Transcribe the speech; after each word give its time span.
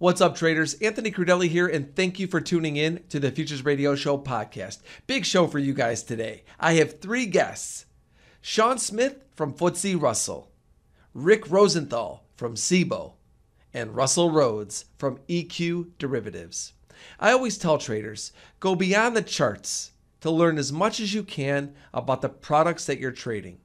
What's 0.00 0.20
up, 0.20 0.36
traders? 0.36 0.74
Anthony 0.74 1.10
Crudele 1.10 1.48
here, 1.48 1.66
and 1.66 1.92
thank 1.96 2.20
you 2.20 2.28
for 2.28 2.40
tuning 2.40 2.76
in 2.76 3.02
to 3.08 3.18
the 3.18 3.32
Futures 3.32 3.64
Radio 3.64 3.96
Show 3.96 4.16
podcast. 4.16 4.78
Big 5.08 5.24
show 5.24 5.48
for 5.48 5.58
you 5.58 5.74
guys 5.74 6.04
today. 6.04 6.44
I 6.60 6.74
have 6.74 7.00
three 7.00 7.26
guests 7.26 7.86
Sean 8.40 8.78
Smith 8.78 9.24
from 9.34 9.52
FTSE 9.52 10.00
Russell, 10.00 10.52
Rick 11.14 11.50
Rosenthal 11.50 12.22
from 12.36 12.54
Cboe, 12.54 13.14
and 13.74 13.96
Russell 13.96 14.30
Rhoads 14.30 14.84
from 14.98 15.18
EQ 15.28 15.88
Derivatives. 15.98 16.74
I 17.18 17.32
always 17.32 17.58
tell 17.58 17.76
traders 17.76 18.30
go 18.60 18.76
beyond 18.76 19.16
the 19.16 19.22
charts 19.22 19.90
to 20.20 20.30
learn 20.30 20.58
as 20.58 20.72
much 20.72 21.00
as 21.00 21.12
you 21.12 21.24
can 21.24 21.74
about 21.92 22.22
the 22.22 22.28
products 22.28 22.84
that 22.84 23.00
you're 23.00 23.10
trading. 23.10 23.58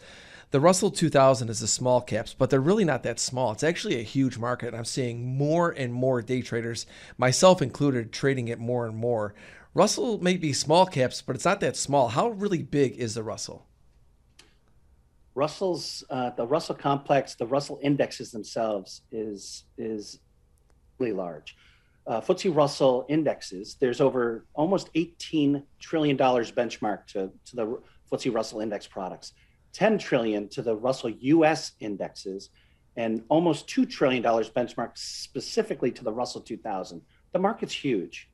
the 0.51 0.59
Russell 0.59 0.91
2000 0.91 1.49
is 1.49 1.59
the 1.59 1.67
small 1.67 2.01
caps, 2.01 2.33
but 2.33 2.49
they're 2.49 2.59
really 2.59 2.85
not 2.85 3.03
that 3.03 3.19
small. 3.19 3.51
It's 3.51 3.63
actually 3.63 3.99
a 3.99 4.03
huge 4.03 4.37
market. 4.37 4.69
And 4.69 4.77
I'm 4.77 4.85
seeing 4.85 5.37
more 5.37 5.71
and 5.71 5.93
more 5.93 6.21
day 6.21 6.41
traders, 6.41 6.85
myself 7.17 7.61
included, 7.61 8.11
trading 8.11 8.47
it 8.47 8.59
more 8.59 8.85
and 8.85 8.95
more. 8.95 9.33
Russell 9.73 10.21
may 10.21 10.37
be 10.37 10.53
small 10.53 10.85
caps, 10.85 11.21
but 11.21 11.35
it's 11.35 11.45
not 11.45 11.59
that 11.61 11.75
small. 11.75 12.09
How 12.09 12.29
really 12.29 12.61
big 12.63 12.95
is 12.97 13.15
the 13.15 13.23
Russell? 13.23 13.67
Russell's 15.35 16.03
uh, 16.09 16.29
the 16.31 16.45
Russell 16.45 16.75
complex, 16.75 17.35
the 17.35 17.47
Russell 17.47 17.79
indexes 17.81 18.31
themselves 18.31 19.01
is 19.11 19.65
is 19.77 20.19
really 20.99 21.13
large. 21.13 21.55
Uh, 22.05 22.19
FTSE 22.21 22.53
Russell 22.53 23.05
indexes, 23.07 23.77
there's 23.79 24.01
over 24.01 24.45
almost 24.53 24.89
18 24.95 25.63
trillion 25.79 26.17
dollars 26.17 26.51
benchmark 26.51 27.07
to 27.07 27.31
to 27.45 27.55
the 27.55 27.79
FTSE 28.11 28.33
Russell 28.33 28.59
index 28.59 28.87
products. 28.87 29.33
10 29.73 29.97
trillion 29.97 30.47
to 30.49 30.61
the 30.61 30.75
Russell 30.75 31.09
US 31.09 31.71
indexes 31.79 32.51
and 32.95 33.23
almost 33.27 33.67
2 33.69 33.87
trillion 33.87 34.21
dollars 34.21 34.51
benchmarked 34.51 34.97
specifically 34.97 35.91
to 35.91 36.03
the 36.03 36.13
Russell 36.13 36.41
2000. 36.41 37.01
The 37.31 37.39
market's 37.39 37.73
huge. 37.73 38.29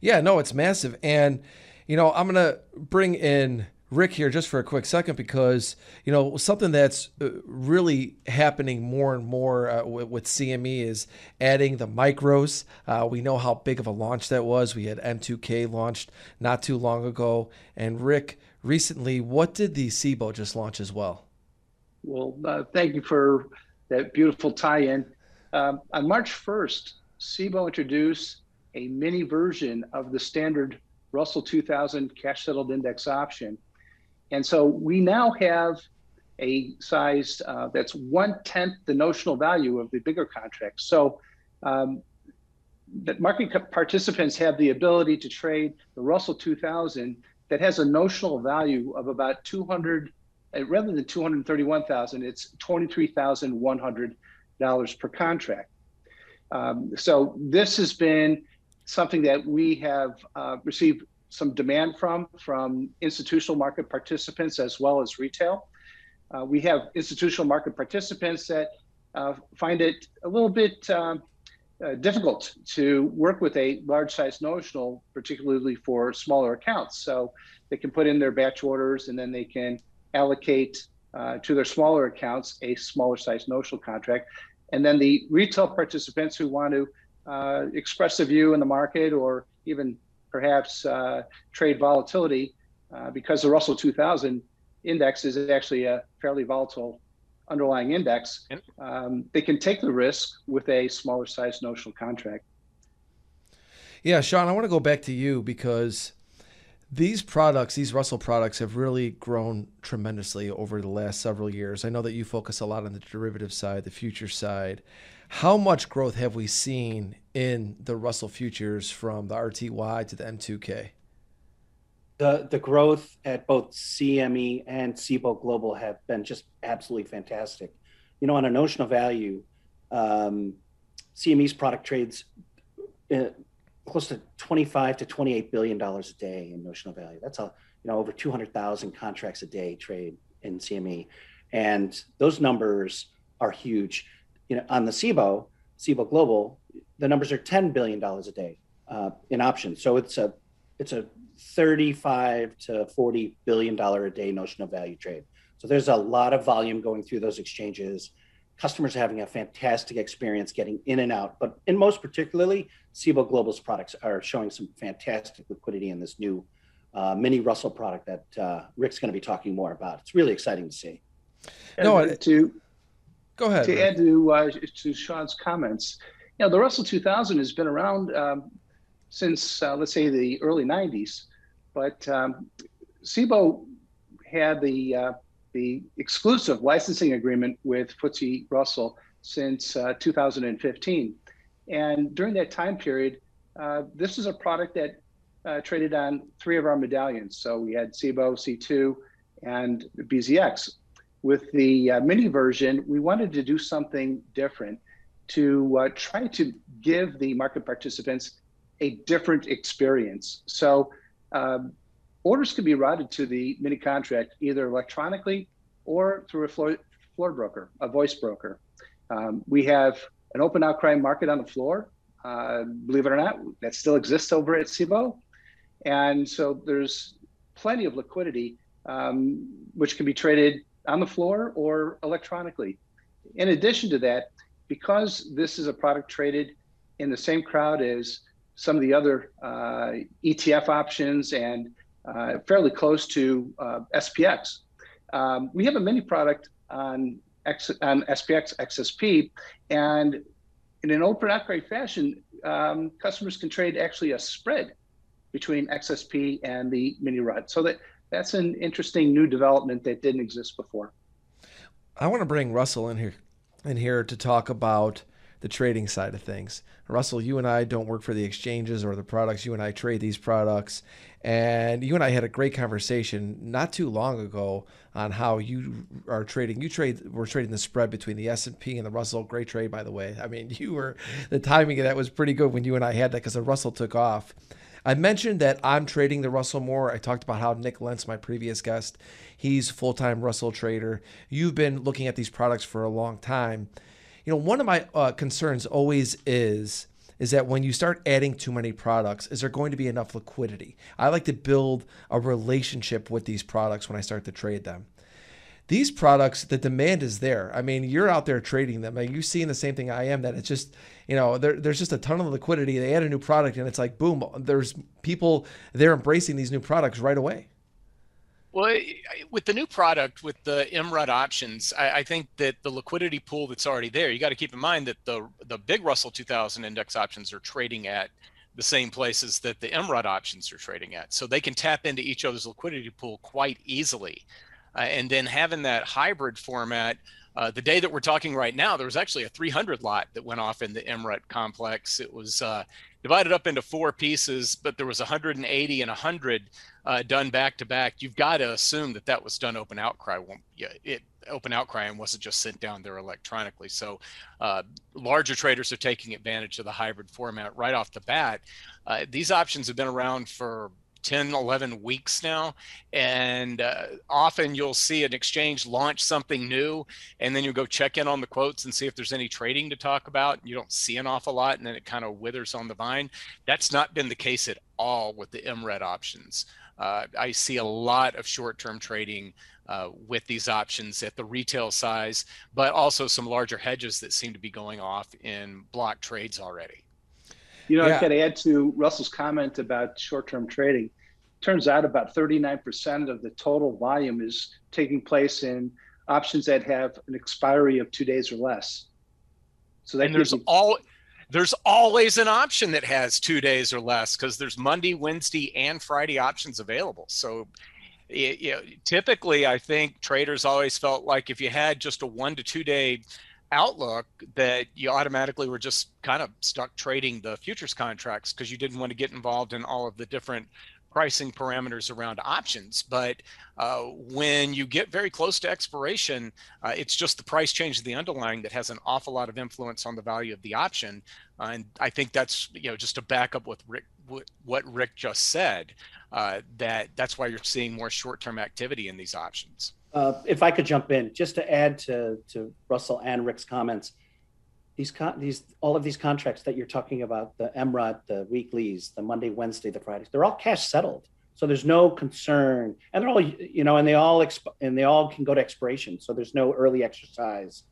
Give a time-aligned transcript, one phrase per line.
[0.00, 1.42] Yeah, no, it's massive and
[1.88, 5.76] you know, I'm to bring in Rick here just for a quick second because
[6.06, 11.06] you know something that's uh, really happening more and more uh, with, CME is
[11.38, 12.64] adding the micros.
[12.86, 14.74] Uh, we know how big of a launch that was.
[14.74, 16.10] We had M2K launched
[16.40, 21.26] not too long ago, and Rick, recently, what did the Cboe just launch as well?
[22.02, 23.48] Well, uh, thank you for
[23.90, 25.04] that beautiful tie-in.
[25.52, 28.40] Um, on March 1st, Cboe introduced
[28.74, 30.80] a mini version of the standard
[31.12, 33.58] Russell 2000 cash settled index option.
[34.32, 35.80] And so we now have
[36.40, 40.86] a size uh, that's one tenth the notional value of the bigger contracts.
[40.86, 41.20] So
[41.62, 42.02] um,
[43.04, 47.16] that market participants have the ability to trade the Russell 2000
[47.48, 50.10] that has a notional value of about 200
[50.54, 55.70] uh, rather than 231,000 it's $23,100 per contract
[56.50, 58.44] um, so this has been
[58.84, 65.00] something that we have uh, received some demand from from institutional market participants as well
[65.00, 65.68] as retail.
[66.30, 68.68] Uh, we have institutional market participants that
[69.14, 71.22] uh, find it a little bit um,
[71.82, 76.98] uh, difficult to work with a large size notional, particularly for smaller accounts.
[76.98, 77.32] So
[77.70, 79.78] they can put in their batch orders and then they can
[80.12, 84.28] allocate uh, to their smaller accounts a smaller size notional contract.
[84.72, 86.88] And then the retail participants who want to
[87.26, 89.96] uh, express a view in the market or even
[90.32, 92.54] perhaps uh, trade volatility,
[92.92, 94.42] uh, because the Russell 2000
[94.82, 97.00] index is actually a fairly volatile
[97.48, 98.48] underlying index,
[98.78, 102.44] um, they can take the risk with a smaller size notional contract.
[104.02, 106.12] Yeah, Sean, I want to go back to you because
[106.90, 111.84] these products, these Russell products, have really grown tremendously over the last several years.
[111.84, 114.82] I know that you focus a lot on the derivative side, the future side.
[115.28, 120.24] How much growth have we seen in the Russell futures from the RTY to the
[120.24, 120.90] M2K?
[122.22, 127.74] the the growth at both CME and Cboe Global have been just absolutely fantastic.
[128.20, 129.42] You know, on a notional value,
[129.90, 130.54] um,
[131.16, 132.24] CME's product trades
[133.12, 133.30] uh,
[133.86, 137.18] close to 25 to 28 billion dollars a day in notional value.
[137.20, 137.52] That's a
[137.82, 141.08] you know over 200,000 contracts a day trade in CME,
[141.52, 143.06] and those numbers
[143.40, 144.06] are huge.
[144.48, 145.46] You know, on the Cboe,
[145.82, 146.60] Cboe Global,
[146.98, 148.58] the numbers are 10 billion dollars a day
[148.88, 149.82] uh, in options.
[149.82, 150.32] So it's a
[150.78, 151.06] it's a
[151.38, 155.24] 35 to 40 billion dollar a day notional value trade.
[155.58, 158.10] So there's a lot of volume going through those exchanges.
[158.58, 163.28] Customers are having a fantastic experience getting in and out, but in most particularly, Cboe
[163.28, 166.44] Global's products are showing some fantastic liquidity in this new
[166.94, 170.00] uh, mini Russell product that uh, Rick's going to be talking more about.
[170.00, 171.00] It's really exciting to see.
[171.78, 172.52] No, to
[173.42, 173.64] go ahead.
[173.66, 175.98] To add to uh, to Sean's comments,
[176.38, 178.50] you know, the Russell 2000 has been around um,
[179.10, 181.24] since uh, let's say the early 90s.
[181.74, 182.46] But um,
[183.04, 183.64] Cboe
[184.30, 185.12] had the uh,
[185.52, 191.14] the exclusive licensing agreement with FTSE Russell since uh, 2015,
[191.68, 193.20] and during that time period,
[193.58, 195.00] uh, this is a product that
[195.44, 197.36] uh, traded on three of our medallions.
[197.36, 198.96] So we had Cboe, C2
[199.42, 200.70] and BZX.
[201.22, 204.78] With the uh, mini version, we wanted to do something different
[205.28, 208.40] to uh, try to give the market participants
[208.80, 210.42] a different experience.
[210.46, 210.90] So
[211.30, 211.72] um,
[212.24, 215.48] orders can be routed to the mini contract either electronically
[215.84, 216.76] or through a floor,
[217.16, 218.58] floor broker, a voice broker.
[219.10, 219.98] Um, we have
[220.34, 221.88] an open outcry market on the floor.
[222.24, 225.16] Uh, believe it or not, that still exists over at Cboe.
[225.84, 227.14] And so there's
[227.54, 232.78] plenty of liquidity, um, which can be traded on the floor or electronically.
[233.36, 234.30] In addition to that,
[234.68, 236.52] because this is a product traded
[236.98, 238.20] in the same crowd as
[238.54, 239.92] some of the other uh,
[240.24, 241.70] ETF options and
[242.04, 244.58] uh, fairly close to uh, SPX.
[245.12, 249.30] Um, we have a mini product on, X, on SPX XSP,
[249.70, 250.22] and
[250.82, 254.72] in an open outcry fashion, um, customers can trade actually a spread
[255.32, 257.48] between XSP and the mini rod.
[257.50, 257.78] So that
[258.12, 260.92] that's an interesting new development that didn't exist before.
[261.96, 263.14] I want to bring Russell in here
[263.64, 265.02] in here to talk about
[265.40, 266.62] the trading side of things.
[266.88, 269.46] Russell, you and I don't work for the exchanges or the products.
[269.46, 270.82] You and I trade these products.
[271.22, 275.86] And you and I had a great conversation not too long ago on how you
[276.06, 276.60] are trading.
[276.60, 279.22] You trade, we're trading the spread between the S&P and the Russell.
[279.22, 280.16] Great trade, by the way.
[280.20, 280.96] I mean, you were,
[281.30, 283.42] the timing of that was pretty good when you and I had that because the
[283.42, 284.34] Russell took off.
[284.84, 286.92] I mentioned that I'm trading the Russell more.
[286.92, 288.98] I talked about how Nick Lentz, my previous guest,
[289.36, 291.02] he's full-time Russell trader.
[291.28, 293.68] You've been looking at these products for a long time
[294.24, 296.86] you know, one of my uh, concerns always is
[297.18, 300.12] is that when you start adding too many products, is there going to be enough
[300.12, 300.76] liquidity?
[300.98, 304.86] I like to build a relationship with these products when I start to trade them.
[305.68, 307.50] These products, the demand is there.
[307.54, 308.94] I mean, you're out there trading them.
[308.94, 310.22] Mean, you're seeing the same thing I am.
[310.22, 310.74] That it's just,
[311.06, 312.78] you know, there, there's just a ton of liquidity.
[312.78, 314.24] They add a new product, and it's like, boom.
[314.36, 317.46] There's people they're embracing these new products right away.
[318.52, 318.76] Well,
[319.30, 323.46] with the new product, with the MRUT options, I, I, think that the liquidity pool
[323.46, 326.62] that's already there, you got to keep in mind that the the big Russell 2000
[326.62, 328.10] index options are trading at
[328.54, 331.14] the same places that the MRUT options are trading at.
[331.14, 334.22] So they can tap into each other's liquidity pool quite easily.
[334.74, 336.96] Uh, and then having that hybrid format,
[337.34, 340.24] uh, the day that we're talking right now, there was actually a 300 lot that
[340.24, 341.98] went off in the MRUT complex.
[341.98, 342.64] It was uh,
[343.02, 346.42] divided up into four pieces, but there was 180 and 100
[346.84, 347.94] uh, done back to back.
[348.00, 350.18] You've got to assume that that was done open outcry.
[350.84, 353.68] It open outcry and wasn't just sent down there electronically.
[353.68, 354.00] So
[354.40, 354.62] uh,
[354.94, 358.40] larger traders are taking advantage of the hybrid format right off the bat.
[358.86, 360.70] Uh, these options have been around for
[361.02, 362.54] 10, 11 weeks now.
[362.92, 366.86] And uh, often you'll see an exchange launch something new,
[367.20, 369.70] and then you go check in on the quotes and see if there's any trading
[369.70, 370.38] to talk about.
[370.44, 373.10] You don't see an awful lot, and then it kind of withers on the vine.
[373.46, 376.46] That's not been the case at all with the MRUT options.
[376.78, 379.34] Uh, I see a lot of short term trading
[379.68, 384.32] uh, with these options at the retail size, but also some larger hedges that seem
[384.32, 386.82] to be going off in block trades already.
[387.72, 387.96] You know, yeah.
[387.96, 390.90] I could add to Russell's comment about short-term trading.
[391.40, 395.72] Turns out about 39% of the total volume is taking place in
[396.06, 398.88] options that have an expiry of two days or less.
[399.84, 400.76] So that and there's you- all
[401.30, 405.82] there's always an option that has two days or less because there's Monday, Wednesday, and
[405.82, 407.06] Friday options available.
[407.08, 407.48] So
[408.10, 412.36] you know, typically, I think traders always felt like if you had just a one
[412.36, 413.00] to two day
[413.52, 418.56] outlook that you automatically were just kind of stuck trading the futures contracts because you
[418.56, 420.48] didn't want to get involved in all of the different
[420.92, 422.82] pricing parameters around options.
[422.82, 423.22] But
[423.56, 426.32] uh, when you get very close to expiration,
[426.62, 429.38] uh, it's just the price change of the underlying that has an awful lot of
[429.38, 431.02] influence on the value of the option.
[431.40, 433.84] Uh, and I think that's you know just to back up with Rick,
[434.44, 435.72] what Rick just said.
[436.12, 439.72] Uh, that that's why you're seeing more short-term activity in these options.
[439.94, 443.92] Uh, if I could jump in, just to add to, to Russell and Rick's comments,
[444.76, 448.92] these con- these all of these contracts that you're talking about, the MRUT, the weeklies,
[448.96, 451.06] the Monday, Wednesday, the Fridays, they're all cash settled.
[451.34, 454.84] So there's no concern, and they're all you know, and they all exp- and they
[454.84, 456.00] all can go to expiration.
[456.00, 457.64] So there's no early exercise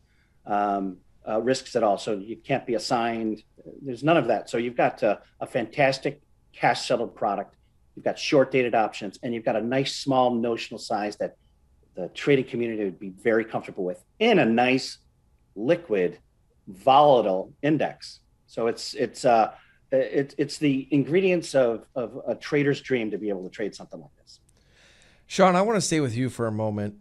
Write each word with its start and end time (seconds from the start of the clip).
um, 0.46 0.98
uh, 1.26 1.40
risks 1.40 1.76
at 1.76 1.82
all. 1.82 1.98
So 1.98 2.18
you 2.18 2.36
can't 2.36 2.66
be 2.66 2.74
assigned. 2.74 3.42
There's 3.82 4.04
none 4.04 4.16
of 4.16 4.26
that. 4.28 4.50
So 4.50 4.58
you've 4.58 4.76
got 4.76 5.02
uh, 5.02 5.16
a 5.40 5.46
fantastic 5.46 6.20
cash 6.52 6.86
settled 6.86 7.14
product. 7.14 7.56
You've 7.96 8.04
got 8.04 8.18
short 8.18 8.50
dated 8.50 8.74
options, 8.74 9.18
and 9.22 9.34
you've 9.34 9.44
got 9.44 9.56
a 9.56 9.62
nice 9.62 9.96
small 9.96 10.34
notional 10.34 10.78
size 10.78 11.16
that 11.16 11.36
the 11.94 12.08
trading 12.08 12.44
community 12.44 12.84
would 12.84 13.00
be 13.00 13.10
very 13.10 13.44
comfortable 13.44 13.84
with 13.84 14.02
in 14.18 14.38
a 14.38 14.44
nice 14.44 14.98
liquid 15.56 16.18
volatile 16.66 17.52
index. 17.62 18.20
So 18.46 18.66
it's 18.66 18.94
it's 18.94 19.24
uh 19.24 19.52
it, 19.92 20.34
it's 20.38 20.58
the 20.58 20.88
ingredients 20.90 21.54
of 21.54 21.86
of 21.94 22.20
a 22.26 22.34
trader's 22.34 22.80
dream 22.80 23.10
to 23.10 23.18
be 23.18 23.28
able 23.28 23.44
to 23.44 23.50
trade 23.50 23.74
something 23.74 24.00
like 24.00 24.16
this. 24.22 24.40
Sean 25.26 25.56
i 25.56 25.62
want 25.62 25.76
to 25.76 25.80
stay 25.80 26.00
with 26.00 26.16
you 26.16 26.30
for 26.30 26.46
a 26.46 26.52
moment. 26.52 26.96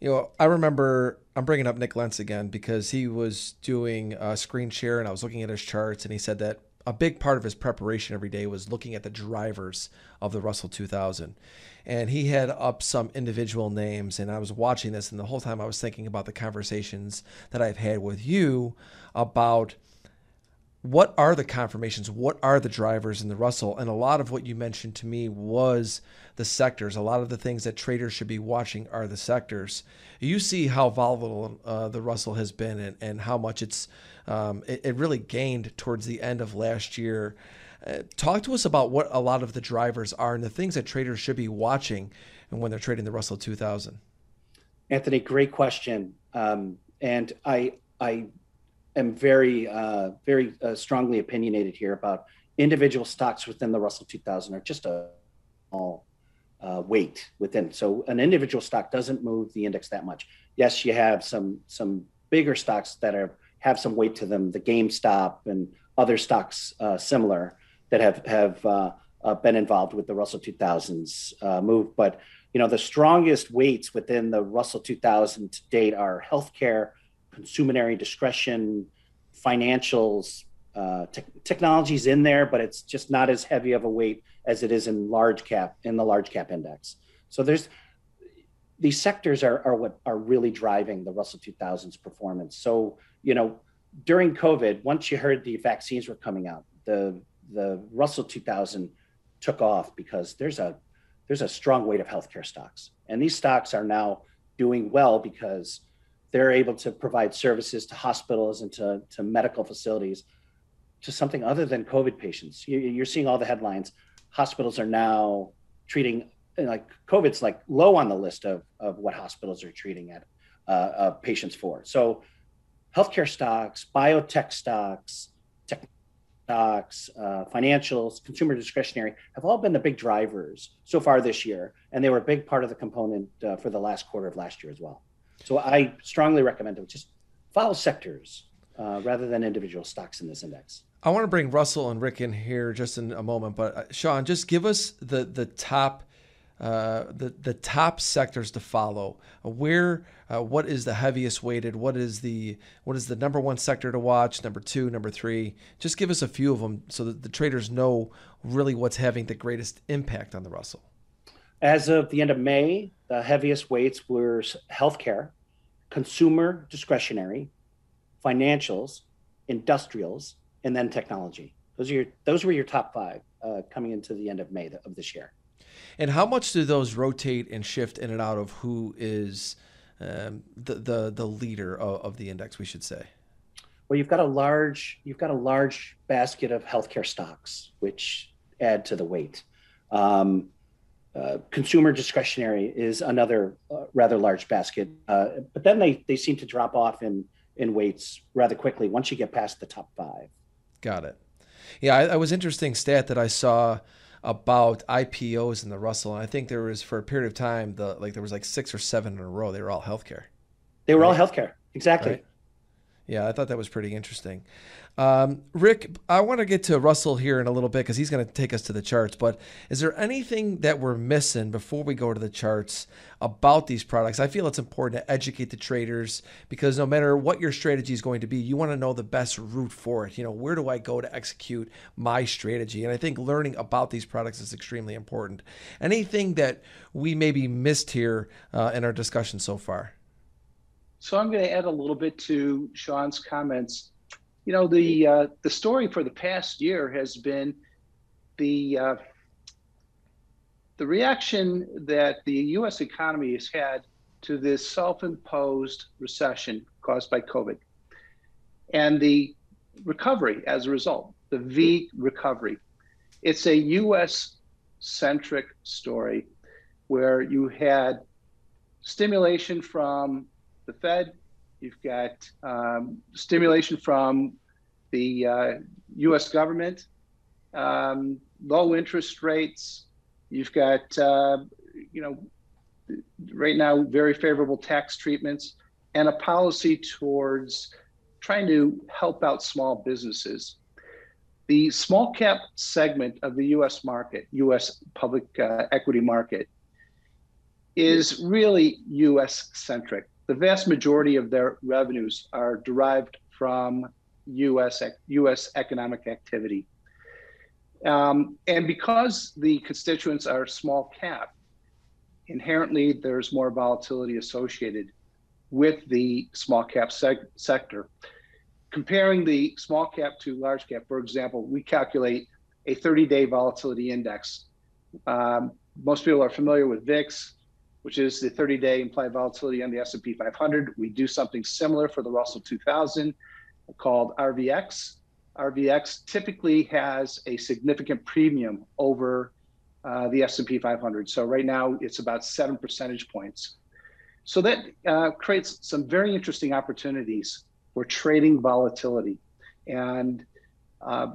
You 0.00 0.10
know 0.10 0.30
i 0.38 0.44
remember 0.44 1.18
i'm 1.34 1.46
bringing 1.46 1.66
up 1.66 1.78
nick 1.78 1.96
lentz 1.96 2.18
again 2.18 2.48
because 2.48 2.90
he 2.90 3.08
was 3.08 3.54
doing 3.62 4.12
a 4.12 4.36
screen 4.36 4.68
share 4.68 4.98
and 4.98 5.08
i 5.08 5.10
was 5.10 5.22
looking 5.22 5.42
at 5.42 5.48
his 5.48 5.62
charts 5.62 6.04
and 6.04 6.12
he 6.12 6.18
said 6.18 6.38
that 6.40 6.60
a 6.86 6.92
big 6.92 7.18
part 7.18 7.36
of 7.36 7.44
his 7.44 7.54
preparation 7.54 8.14
every 8.14 8.28
day 8.28 8.46
was 8.46 8.70
looking 8.70 8.94
at 8.94 9.02
the 9.02 9.10
drivers 9.10 9.90
of 10.22 10.32
the 10.32 10.40
russell 10.40 10.68
2000 10.68 11.34
and 11.84 12.10
he 12.10 12.28
had 12.28 12.50
up 12.50 12.82
some 12.82 13.10
individual 13.14 13.70
names 13.70 14.18
and 14.18 14.30
i 14.30 14.38
was 14.38 14.52
watching 14.52 14.92
this 14.92 15.10
and 15.10 15.18
the 15.18 15.26
whole 15.26 15.40
time 15.40 15.60
i 15.60 15.66
was 15.66 15.80
thinking 15.80 16.06
about 16.06 16.26
the 16.26 16.32
conversations 16.32 17.22
that 17.50 17.60
i've 17.60 17.78
had 17.78 17.98
with 17.98 18.24
you 18.24 18.74
about 19.14 19.74
what 20.90 21.14
are 21.18 21.34
the 21.34 21.44
confirmations 21.44 22.10
what 22.10 22.38
are 22.42 22.60
the 22.60 22.68
drivers 22.68 23.20
in 23.20 23.28
the 23.28 23.36
russell? 23.36 23.76
And 23.76 23.88
a 23.88 23.94
lot 23.94 24.20
of 24.20 24.30
what 24.30 24.46
you 24.46 24.54
mentioned 24.54 24.94
to 24.96 25.06
me 25.06 25.28
was 25.28 26.00
the 26.36 26.44
sectors. 26.44 26.96
A 26.96 27.00
lot 27.00 27.20
of 27.20 27.28
the 27.28 27.36
things 27.36 27.64
that 27.64 27.76
traders 27.76 28.12
should 28.12 28.26
be 28.26 28.38
watching 28.38 28.86
are 28.92 29.08
the 29.08 29.16
sectors. 29.16 29.82
You 30.20 30.38
see 30.38 30.68
how 30.68 30.90
volatile 30.90 31.60
uh, 31.64 31.88
the 31.88 32.02
russell 32.02 32.34
has 32.34 32.52
been 32.52 32.78
and, 32.78 32.96
and 33.00 33.20
how 33.22 33.36
much 33.36 33.62
it's 33.62 33.88
um, 34.26 34.62
it, 34.66 34.80
it 34.84 34.96
really 34.96 35.18
gained 35.18 35.76
towards 35.76 36.06
the 36.06 36.20
end 36.20 36.40
of 36.40 36.54
last 36.54 36.98
year 36.98 37.36
uh, 37.86 38.02
talk 38.16 38.42
to 38.42 38.54
us 38.54 38.64
about 38.64 38.90
what 38.90 39.06
a 39.10 39.20
lot 39.20 39.42
of 39.42 39.52
the 39.52 39.60
drivers 39.60 40.12
are 40.14 40.34
and 40.34 40.42
the 40.42 40.50
things 40.50 40.74
that 40.74 40.86
traders 40.86 41.20
should 41.20 41.36
be 41.36 41.48
watching 41.48 42.10
and 42.50 42.60
when 42.60 42.70
they're 42.70 42.80
trading 42.80 43.04
the 43.04 43.12
Russell 43.12 43.36
2000. 43.36 43.98
Anthony, 44.90 45.20
great 45.20 45.52
question. 45.52 46.14
Um, 46.34 46.78
and 47.00 47.32
I, 47.44 47.74
I 48.00 48.26
am 48.96 49.14
very, 49.14 49.68
uh, 49.68 50.12
very 50.24 50.54
uh, 50.62 50.74
strongly 50.74 51.18
opinionated 51.18 51.76
here 51.76 51.92
about 51.92 52.24
individual 52.58 53.04
stocks 53.04 53.46
within 53.46 53.72
the 53.72 53.78
Russell 53.78 54.06
2000 54.06 54.54
are 54.54 54.60
just 54.60 54.86
a 54.86 55.08
small 55.68 56.06
uh, 56.60 56.82
weight 56.86 57.30
within. 57.38 57.72
So 57.72 58.04
an 58.08 58.18
individual 58.18 58.62
stock 58.62 58.90
doesn't 58.90 59.22
move 59.22 59.52
the 59.52 59.64
index 59.64 59.88
that 59.90 60.04
much. 60.04 60.26
Yes, 60.56 60.84
you 60.84 60.92
have 60.94 61.22
some 61.22 61.60
some 61.66 62.06
bigger 62.30 62.54
stocks 62.54 62.94
that 62.96 63.14
are 63.14 63.36
have 63.58 63.78
some 63.78 63.96
weight 63.96 64.16
to 64.16 64.26
them, 64.26 64.50
the 64.52 64.60
GameStop 64.60 65.38
and 65.46 65.68
other 65.98 66.18
stocks 66.18 66.74
uh, 66.80 66.98
similar 66.98 67.56
that 67.90 68.00
have 68.00 68.24
have 68.26 68.64
uh, 68.66 68.92
uh, 69.24 69.34
been 69.34 69.56
involved 69.56 69.94
with 69.94 70.06
the 70.06 70.14
Russell 70.14 70.40
2000s 70.40 71.32
uh, 71.42 71.60
move. 71.60 71.96
But 71.96 72.20
you 72.52 72.58
know, 72.58 72.68
the 72.68 72.78
strongest 72.78 73.50
weights 73.50 73.92
within 73.92 74.30
the 74.30 74.42
Russell 74.42 74.80
2000 74.80 75.52
to 75.52 75.68
date 75.68 75.94
are 75.94 76.24
healthcare, 76.30 76.90
consumer 77.32 77.94
discretion, 77.96 78.86
financials. 79.44 80.44
Uh, 80.74 81.06
te- 81.06 81.22
technology's 81.44 82.06
in 82.06 82.22
there, 82.22 82.46
but 82.46 82.60
it's 82.60 82.82
just 82.82 83.10
not 83.10 83.30
as 83.30 83.44
heavy 83.44 83.72
of 83.72 83.84
a 83.84 83.88
weight 83.88 84.22
as 84.46 84.62
it 84.62 84.70
is 84.70 84.86
in 84.86 85.10
large 85.10 85.44
cap 85.44 85.76
in 85.84 85.96
the 85.96 86.04
large 86.04 86.30
cap 86.30 86.50
index. 86.50 86.96
So 87.28 87.42
there's 87.42 87.68
these 88.78 89.00
sectors 89.00 89.42
are, 89.42 89.62
are 89.64 89.74
what 89.74 89.98
are 90.04 90.18
really 90.18 90.50
driving 90.50 91.04
the 91.04 91.12
Russell 91.12 91.40
2000's 91.40 91.96
performance. 91.96 92.56
So 92.56 92.98
you 93.22 93.34
know, 93.34 93.60
during 94.04 94.34
COVID, 94.34 94.84
once 94.84 95.10
you 95.10 95.18
heard 95.18 95.44
the 95.44 95.56
vaccines 95.56 96.08
were 96.08 96.14
coming 96.14 96.46
out, 96.46 96.64
the 96.84 97.20
the 97.52 97.82
Russell 97.92 98.24
2000 98.24 98.90
took 99.40 99.62
off 99.62 99.94
because 99.96 100.34
there's 100.34 100.58
a 100.58 100.76
there's 101.26 101.42
a 101.42 101.48
strong 101.48 101.86
weight 101.86 102.00
of 102.00 102.06
healthcare 102.06 102.44
stocks, 102.44 102.90
and 103.08 103.20
these 103.20 103.34
stocks 103.34 103.74
are 103.74 103.84
now 103.84 104.22
doing 104.58 104.90
well 104.90 105.18
because 105.18 105.80
they're 106.30 106.50
able 106.50 106.74
to 106.74 106.90
provide 106.90 107.34
services 107.34 107.86
to 107.86 107.94
hospitals 107.94 108.62
and 108.62 108.72
to, 108.72 109.00
to 109.10 109.22
medical 109.22 109.64
facilities 109.64 110.24
to 111.02 111.12
something 111.12 111.44
other 111.44 111.64
than 111.64 111.84
COVID 111.84 112.18
patients. 112.18 112.66
You, 112.66 113.00
are 113.00 113.06
seeing 113.06 113.26
all 113.26 113.38
the 113.38 113.46
headlines. 113.46 113.92
Hospitals 114.30 114.78
are 114.78 114.86
now 114.86 115.52
treating 115.86 116.30
like 116.58 116.86
COVID's 117.06 117.42
like 117.42 117.60
low 117.68 117.96
on 117.96 118.08
the 118.08 118.14
list 118.14 118.44
of, 118.44 118.62
of 118.80 118.98
what 118.98 119.14
hospitals 119.14 119.64
are 119.64 119.72
treating 119.72 120.10
at 120.10 120.24
uh, 120.68 120.70
uh, 120.70 121.10
patients 121.12 121.54
for. 121.54 121.82
So, 121.84 122.22
healthcare 122.94 123.28
stocks, 123.28 123.86
biotech 123.94 124.52
stocks, 124.52 125.28
tech 125.66 125.86
stocks, 126.44 127.10
uh, 127.18 127.44
financials, 127.54 128.24
consumer 128.24 128.54
discretionary 128.54 129.14
have 129.34 129.44
all 129.44 129.58
been 129.58 129.72
the 129.72 129.78
big 129.78 129.96
drivers 129.96 130.70
so 130.84 130.98
far 131.00 131.20
this 131.20 131.44
year, 131.44 131.74
and 131.92 132.02
they 132.02 132.08
were 132.08 132.18
a 132.18 132.22
big 132.22 132.46
part 132.46 132.64
of 132.64 132.70
the 132.70 132.74
component 132.74 133.28
uh, 133.44 133.56
for 133.56 133.70
the 133.70 133.78
last 133.78 134.08
quarter 134.08 134.26
of 134.26 134.36
last 134.36 134.62
year 134.62 134.72
as 134.72 134.80
well. 134.80 135.02
So 135.44 135.58
I 135.58 135.94
strongly 136.02 136.42
recommend 136.42 136.78
it. 136.78 136.88
Just 136.88 137.08
follow 137.52 137.74
sectors 137.74 138.44
uh, 138.78 139.00
rather 139.04 139.26
than 139.26 139.44
individual 139.44 139.84
stocks 139.84 140.20
in 140.20 140.28
this 140.28 140.42
index. 140.42 140.82
I 141.02 141.10
want 141.10 141.24
to 141.24 141.28
bring 141.28 141.50
Russell 141.50 141.90
and 141.90 142.00
Rick 142.00 142.20
in 142.20 142.32
here 142.32 142.72
just 142.72 142.98
in 142.98 143.12
a 143.12 143.22
moment, 143.22 143.56
but 143.56 143.76
uh, 143.76 143.84
Sean, 143.90 144.24
just 144.24 144.48
give 144.48 144.64
us 144.64 144.92
the 145.00 145.24
the 145.24 145.46
top 145.46 146.02
uh, 146.58 147.04
the 147.10 147.34
the 147.40 147.54
top 147.54 148.00
sectors 148.00 148.50
to 148.52 148.60
follow. 148.60 149.18
Where 149.42 150.06
uh, 150.32 150.42
what 150.42 150.66
is 150.66 150.84
the 150.84 150.94
heaviest 150.94 151.42
weighted? 151.42 151.76
What 151.76 151.96
is 151.96 152.20
the 152.20 152.56
what 152.84 152.96
is 152.96 153.08
the 153.08 153.16
number 153.16 153.38
one 153.38 153.58
sector 153.58 153.92
to 153.92 153.98
watch? 153.98 154.42
Number 154.42 154.60
two, 154.60 154.88
number 154.88 155.10
three. 155.10 155.54
Just 155.78 155.98
give 155.98 156.10
us 156.10 156.22
a 156.22 156.28
few 156.28 156.52
of 156.52 156.60
them 156.60 156.82
so 156.88 157.04
that 157.04 157.22
the 157.22 157.28
traders 157.28 157.70
know 157.70 158.10
really 158.42 158.74
what's 158.74 158.96
having 158.96 159.26
the 159.26 159.34
greatest 159.34 159.80
impact 159.88 160.34
on 160.34 160.42
the 160.42 160.50
Russell. 160.50 160.82
As 161.60 161.88
of 161.88 162.10
the 162.10 162.20
end 162.20 162.30
of 162.30 162.38
May, 162.38 162.92
the 163.08 163.22
heaviest 163.22 163.70
weights 163.70 164.08
were 164.08 164.42
healthcare, 164.72 165.30
consumer 165.90 166.66
discretionary, 166.70 167.50
financials, 168.24 169.00
industrials, 169.48 170.36
and 170.64 170.74
then 170.74 170.88
technology. 170.90 171.54
Those 171.76 171.90
are 171.90 171.94
your 171.94 172.06
those 172.24 172.44
were 172.44 172.52
your 172.52 172.64
top 172.64 172.94
five 172.94 173.20
uh, 173.42 173.62
coming 173.70 173.92
into 173.92 174.14
the 174.14 174.30
end 174.30 174.40
of 174.40 174.50
May 174.50 174.70
of 174.84 174.94
this 174.94 175.14
year. 175.14 175.32
And 175.98 176.10
how 176.10 176.26
much 176.26 176.52
do 176.52 176.64
those 176.64 176.94
rotate 176.94 177.50
and 177.50 177.64
shift 177.64 177.98
in 177.98 178.10
and 178.10 178.20
out 178.20 178.38
of 178.38 178.50
who 178.52 178.94
is 178.98 179.56
um, 180.00 180.42
the, 180.56 180.74
the 180.74 181.12
the 181.14 181.26
leader 181.26 181.74
of, 181.78 182.00
of 182.02 182.16
the 182.16 182.28
index? 182.28 182.58
We 182.58 182.64
should 182.64 182.84
say. 182.84 183.06
Well, 183.88 183.96
you've 183.96 184.08
got 184.08 184.20
a 184.20 184.24
large 184.24 185.00
you've 185.04 185.18
got 185.18 185.30
a 185.30 185.34
large 185.34 185.96
basket 186.06 186.52
of 186.52 186.64
healthcare 186.64 187.06
stocks, 187.06 187.70
which 187.80 188.32
add 188.60 188.84
to 188.86 188.96
the 188.96 189.04
weight. 189.04 189.44
Um, 189.90 190.48
uh, 191.14 191.38
consumer 191.50 191.92
discretionary 191.92 192.66
is 192.76 193.00
another 193.00 193.56
uh, 193.70 193.84
rather 193.94 194.18
large 194.18 194.48
basket, 194.48 194.88
uh, 195.08 195.28
but 195.54 195.64
then 195.64 195.78
they 195.78 196.04
they 196.08 196.16
seem 196.16 196.36
to 196.36 196.46
drop 196.46 196.74
off 196.74 197.02
in 197.02 197.24
in 197.56 197.72
weights 197.72 198.20
rather 198.34 198.54
quickly 198.54 198.88
once 198.88 199.10
you 199.10 199.16
get 199.16 199.32
past 199.32 199.60
the 199.60 199.66
top 199.66 199.90
five. 199.96 200.28
Got 200.82 201.04
it. 201.04 201.16
Yeah, 201.80 201.96
I, 201.96 202.02
I 202.06 202.16
was 202.16 202.32
interesting 202.32 202.74
stat 202.74 203.06
that 203.06 203.16
I 203.16 203.28
saw 203.28 203.78
about 204.22 204.82
IPOs 204.88 205.64
in 205.64 205.70
the 205.70 205.78
Russell, 205.78 206.14
and 206.14 206.22
I 206.22 206.26
think 206.26 206.48
there 206.48 206.62
was 206.62 206.82
for 206.82 206.98
a 206.98 207.02
period 207.02 207.26
of 207.26 207.34
time 207.34 207.74
the 207.74 207.94
like 207.94 208.12
there 208.12 208.22
was 208.22 208.32
like 208.32 208.44
six 208.44 208.74
or 208.74 208.78
seven 208.78 209.14
in 209.14 209.18
a 209.18 209.28
row. 209.28 209.52
They 209.52 209.62
were 209.62 209.70
all 209.70 209.82
healthcare. 209.82 210.24
They 210.86 210.94
were 210.94 211.02
right? 211.02 211.18
all 211.20 211.26
healthcare, 211.26 211.52
exactly. 211.74 212.12
Right? 212.12 212.24
Yeah, 213.06 213.28
I 213.28 213.32
thought 213.32 213.48
that 213.48 213.56
was 213.56 213.68
pretty 213.68 213.94
interesting. 213.94 214.42
Um, 214.98 215.42
Rick, 215.52 215.90
I 216.08 216.20
want 216.22 216.38
to 216.40 216.46
get 216.46 216.62
to 216.64 216.78
Russell 216.78 217.16
here 217.16 217.38
in 217.38 217.46
a 217.46 217.50
little 217.50 217.68
bit 217.68 217.80
because 217.80 217.98
he's 217.98 218.08
going 218.08 218.26
to 218.26 218.32
take 218.32 218.54
us 218.54 218.62
to 218.62 218.72
the 218.72 218.80
charts. 218.80 219.14
But 219.14 219.38
is 219.68 219.80
there 219.80 219.96
anything 219.98 220.60
that 220.60 220.80
we're 220.80 220.96
missing 220.96 221.50
before 221.50 221.84
we 221.84 221.94
go 221.94 222.14
to 222.14 222.18
the 222.18 222.30
charts 222.30 222.86
about 223.20 223.66
these 223.66 223.84
products? 223.84 224.18
I 224.18 224.26
feel 224.26 224.46
it's 224.46 224.58
important 224.58 225.02
to 225.02 225.10
educate 225.10 225.50
the 225.50 225.56
traders 225.56 226.22
because 226.48 226.78
no 226.78 226.86
matter 226.86 227.14
what 227.16 227.40
your 227.40 227.52
strategy 227.52 227.92
is 227.92 228.00
going 228.00 228.22
to 228.22 228.26
be, 228.26 228.38
you 228.38 228.56
want 228.56 228.72
to 228.72 228.76
know 228.76 228.94
the 228.94 229.04
best 229.04 229.36
route 229.38 229.72
for 229.72 230.06
it. 230.06 230.16
You 230.16 230.24
know, 230.24 230.30
where 230.30 230.54
do 230.54 230.68
I 230.70 230.78
go 230.78 231.02
to 231.02 231.14
execute 231.14 231.70
my 231.96 232.24
strategy? 232.24 232.82
And 232.82 232.92
I 232.92 232.96
think 232.96 233.18
learning 233.18 233.54
about 233.56 233.90
these 233.90 234.06
products 234.06 234.40
is 234.40 234.54
extremely 234.54 234.94
important. 234.94 235.42
Anything 235.78 236.34
that 236.34 236.62
we 236.94 237.14
maybe 237.14 237.48
missed 237.48 237.90
here 237.90 238.30
uh, 238.54 238.70
in 238.72 238.82
our 238.82 238.94
discussion 238.94 239.40
so 239.40 239.58
far? 239.58 239.92
So 240.98 241.18
I'm 241.18 241.30
going 241.30 241.44
to 241.44 241.52
add 241.52 241.64
a 241.64 241.70
little 241.70 241.94
bit 241.94 242.18
to 242.18 242.70
Sean's 242.74 243.18
comments. 243.18 243.90
You 244.44 244.52
know, 244.52 244.66
the 244.66 245.06
uh, 245.06 245.26
the 245.42 245.50
story 245.50 245.88
for 245.88 246.02
the 246.02 246.10
past 246.10 246.60
year 246.60 246.88
has 246.90 247.16
been 247.16 247.54
the 248.36 248.78
uh, 248.78 248.96
the 250.78 250.86
reaction 250.86 251.66
that 251.86 252.18
the 252.24 252.32
U.S. 252.32 252.80
economy 252.80 253.32
has 253.32 253.48
had 253.48 253.82
to 254.22 254.38
this 254.38 254.68
self-imposed 254.68 255.86
recession 255.98 256.64
caused 256.80 257.10
by 257.10 257.20
COVID, 257.20 257.58
and 258.72 259.00
the 259.00 259.34
recovery 259.84 260.42
as 260.46 260.66
a 260.66 260.70
result, 260.70 261.12
the 261.30 261.38
V 261.38 261.90
recovery. 261.96 262.58
It's 263.22 263.46
a 263.46 263.56
U.S. 263.56 264.36
centric 264.78 265.46
story 265.62 266.26
where 266.86 267.20
you 267.20 267.48
had 267.48 268.00
stimulation 268.82 269.60
from 269.60 270.26
the 270.66 270.72
Fed, 270.74 271.12
you've 271.60 271.80
got 271.82 272.28
um, 272.42 272.98
stimulation 273.14 273.76
from 273.76 274.34
the 274.90 275.26
uh, 275.26 275.52
US 275.96 276.28
government, 276.28 276.86
um, 277.54 278.18
low 278.44 278.74
interest 278.74 279.22
rates, 279.22 279.86
you've 280.30 280.52
got, 280.52 280.96
uh, 280.98 281.38
you 281.92 282.02
know, 282.02 282.18
right 283.32 283.56
now, 283.56 283.82
very 283.84 284.14
favorable 284.14 284.56
tax 284.56 284.96
treatments, 284.96 285.54
and 285.94 286.08
a 286.08 286.12
policy 286.12 286.76
towards 286.76 287.74
trying 288.20 288.46
to 288.46 288.80
help 288.88 289.24
out 289.24 289.42
small 289.42 289.82
businesses. 289.86 290.56
The 291.46 291.70
small 291.70 292.12
cap 292.12 292.38
segment 292.56 293.18
of 293.22 293.36
the 293.36 293.46
US 293.46 293.84
market, 293.84 294.26
US 294.32 294.82
public 294.94 295.24
uh, 295.38 295.66
equity 295.72 296.00
market, 296.00 296.48
is 297.76 298.20
really 298.24 298.78
US 298.88 299.50
centric 299.52 300.08
the 300.26 300.34
vast 300.34 300.66
majority 300.66 301.16
of 301.16 301.30
their 301.30 301.58
revenues 301.62 302.28
are 302.32 302.56
derived 302.56 303.16
from 303.30 303.86
U.S. 304.26 304.82
U.S. 305.08 305.50
economic 305.54 306.06
activity. 306.06 306.66
Um, 307.84 308.36
and 308.46 308.66
because 308.66 309.32
the 309.36 309.58
constituents 309.60 310.26
are 310.26 310.46
small 310.46 310.90
cap, 310.98 311.34
inherently 312.26 312.92
there's 312.92 313.32
more 313.32 313.50
volatility 313.50 314.16
associated 314.16 314.88
with 315.50 315.86
the 315.88 316.28
small 316.32 316.64
cap 316.64 316.88
seg- 316.88 317.26
sector. 317.36 317.88
Comparing 318.72 319.24
the 319.24 319.54
small 319.58 319.86
cap 319.86 320.18
to 320.20 320.34
large 320.34 320.66
cap, 320.66 320.82
for 320.88 320.98
example, 320.98 321.46
we 321.46 321.62
calculate 321.62 322.26
a 322.66 322.74
30 322.74 323.06
day 323.06 323.24
volatility 323.26 323.92
index. 323.92 324.46
Um, 325.06 325.52
most 325.84 326.04
people 326.04 326.22
are 326.22 326.30
familiar 326.30 326.66
with 326.66 326.84
VIX 326.84 327.34
which 327.86 327.98
is 327.98 328.18
the 328.18 328.28
30-day 328.28 328.80
implied 328.80 329.12
volatility 329.12 329.62
on 329.62 329.70
the 329.70 329.78
S&P 329.78 330.12
500. 330.12 330.74
We 330.76 330.88
do 330.88 331.06
something 331.06 331.44
similar 331.44 331.86
for 331.86 332.02
the 332.02 332.10
Russell 332.10 332.40
2000 332.40 333.14
called 333.78 334.12
RVX. 334.16 334.96
RVX 335.38 336.04
typically 336.04 336.64
has 336.64 337.20
a 337.26 337.36
significant 337.36 338.04
premium 338.04 338.64
over 338.76 339.30
uh, 339.84 340.08
the 340.08 340.24
S&P 340.24 340.58
500. 340.58 341.08
So 341.08 341.24
right 341.26 341.44
now 341.44 341.78
it's 341.80 342.00
about 342.00 342.24
seven 342.24 342.56
percentage 342.56 343.08
points. 343.08 343.54
So 344.24 344.40
that 344.40 344.64
uh, 344.84 345.12
creates 345.12 345.58
some 345.60 345.86
very 345.86 346.12
interesting 346.12 346.52
opportunities 346.52 347.44
for 347.72 347.84
trading 347.84 348.40
volatility. 348.40 349.18
And 349.68 350.26
uh, 350.80 351.10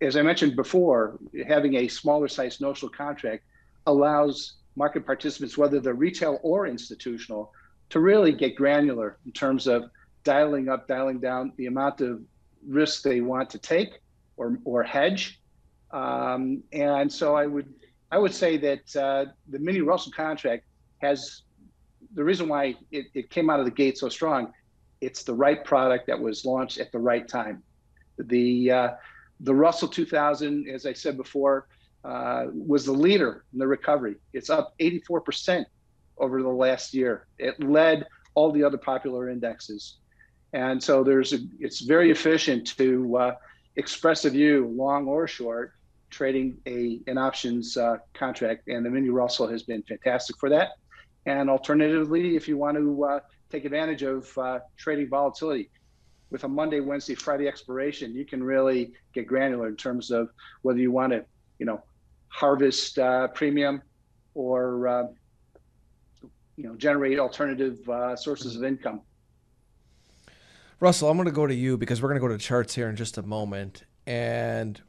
as 0.00 0.16
I 0.16 0.22
mentioned 0.22 0.54
before, 0.54 1.18
having 1.48 1.74
a 1.74 1.88
smaller 1.88 2.28
size 2.28 2.60
notional 2.60 2.92
contract 2.92 3.42
allows 3.88 4.61
market 4.76 5.04
participants, 5.06 5.58
whether 5.58 5.80
they're 5.80 5.94
retail 5.94 6.38
or 6.42 6.66
institutional, 6.66 7.52
to 7.90 8.00
really 8.00 8.32
get 8.32 8.56
granular 8.56 9.18
in 9.26 9.32
terms 9.32 9.66
of 9.66 9.84
dialing 10.24 10.68
up, 10.68 10.88
dialing 10.88 11.20
down 11.20 11.52
the 11.56 11.66
amount 11.66 12.00
of 12.00 12.20
risk 12.66 13.02
they 13.02 13.20
want 13.20 13.50
to 13.50 13.58
take 13.58 14.00
or, 14.36 14.58
or 14.64 14.82
hedge. 14.82 15.40
Um, 15.90 16.62
and 16.72 17.12
so 17.12 17.36
I 17.36 17.46
would 17.46 17.72
I 18.10 18.18
would 18.18 18.34
say 18.34 18.58
that 18.58 18.96
uh, 18.96 19.32
the 19.48 19.58
mini 19.58 19.80
Russell 19.80 20.12
contract 20.12 20.64
has 20.98 21.42
the 22.14 22.22
reason 22.22 22.46
why 22.48 22.76
it, 22.90 23.06
it 23.14 23.30
came 23.30 23.48
out 23.48 23.58
of 23.58 23.64
the 23.64 23.70
gate 23.70 23.96
so 23.96 24.08
strong. 24.10 24.52
It's 25.00 25.22
the 25.22 25.34
right 25.34 25.64
product 25.64 26.06
that 26.08 26.20
was 26.20 26.44
launched 26.44 26.78
at 26.78 26.92
the 26.92 26.98
right 26.98 27.26
time. 27.26 27.62
The 28.18 28.70
uh, 28.70 28.88
the 29.40 29.54
Russell 29.54 29.88
2000, 29.88 30.68
as 30.68 30.86
I 30.86 30.92
said 30.92 31.16
before, 31.16 31.66
uh, 32.04 32.46
was 32.52 32.84
the 32.84 32.92
leader 32.92 33.44
in 33.52 33.58
the 33.58 33.66
recovery. 33.66 34.16
It's 34.32 34.50
up 34.50 34.74
84% 34.80 35.64
over 36.18 36.42
the 36.42 36.48
last 36.48 36.94
year. 36.94 37.26
It 37.38 37.62
led 37.62 38.06
all 38.34 38.52
the 38.52 38.64
other 38.64 38.78
popular 38.78 39.28
indexes. 39.28 39.98
And 40.52 40.82
so 40.82 41.02
there's 41.02 41.32
a, 41.32 41.38
it's 41.60 41.80
very 41.80 42.10
efficient 42.10 42.76
to 42.76 43.16
uh, 43.16 43.34
express 43.76 44.24
a 44.24 44.30
view, 44.30 44.72
long 44.74 45.06
or 45.06 45.26
short, 45.26 45.72
trading 46.10 46.58
a 46.66 47.00
an 47.06 47.16
options 47.16 47.76
uh, 47.76 47.96
contract. 48.12 48.68
And 48.68 48.84
the 48.84 48.90
mini 48.90 49.08
Russell 49.08 49.48
has 49.48 49.62
been 49.62 49.82
fantastic 49.82 50.36
for 50.38 50.50
that. 50.50 50.72
And 51.24 51.48
alternatively, 51.48 52.36
if 52.36 52.48
you 52.48 52.58
want 52.58 52.76
to 52.76 53.04
uh, 53.04 53.20
take 53.50 53.64
advantage 53.64 54.02
of 54.02 54.36
uh, 54.36 54.60
trading 54.76 55.08
volatility, 55.08 55.70
with 56.32 56.44
a 56.44 56.48
Monday, 56.48 56.80
Wednesday, 56.80 57.14
Friday 57.14 57.46
expiration, 57.46 58.14
you 58.14 58.24
can 58.24 58.42
really 58.42 58.92
get 59.12 59.26
granular 59.26 59.68
in 59.68 59.76
terms 59.76 60.10
of 60.10 60.30
whether 60.62 60.78
you 60.78 60.90
want 60.90 61.12
to, 61.12 61.24
you 61.58 61.66
know, 61.66 61.82
harvest 62.32 62.98
uh, 62.98 63.28
premium 63.28 63.82
or 64.34 64.88
uh, 64.88 65.04
you 66.56 66.64
know 66.64 66.74
generate 66.76 67.18
alternative 67.18 67.88
uh, 67.88 68.16
sources 68.16 68.56
of 68.56 68.64
income. 68.64 69.00
Russell, 70.80 71.08
I'm 71.08 71.16
going 71.16 71.26
to 71.26 71.32
go 71.32 71.46
to 71.46 71.54
you 71.54 71.76
because 71.76 72.02
we're 72.02 72.08
going 72.08 72.20
to 72.20 72.26
go 72.26 72.32
to 72.32 72.38
charts 72.38 72.74
here 72.74 72.88
in 72.88 72.96
just 72.96 73.16
a 73.16 73.22
moment. 73.22 73.84
And 74.04 74.80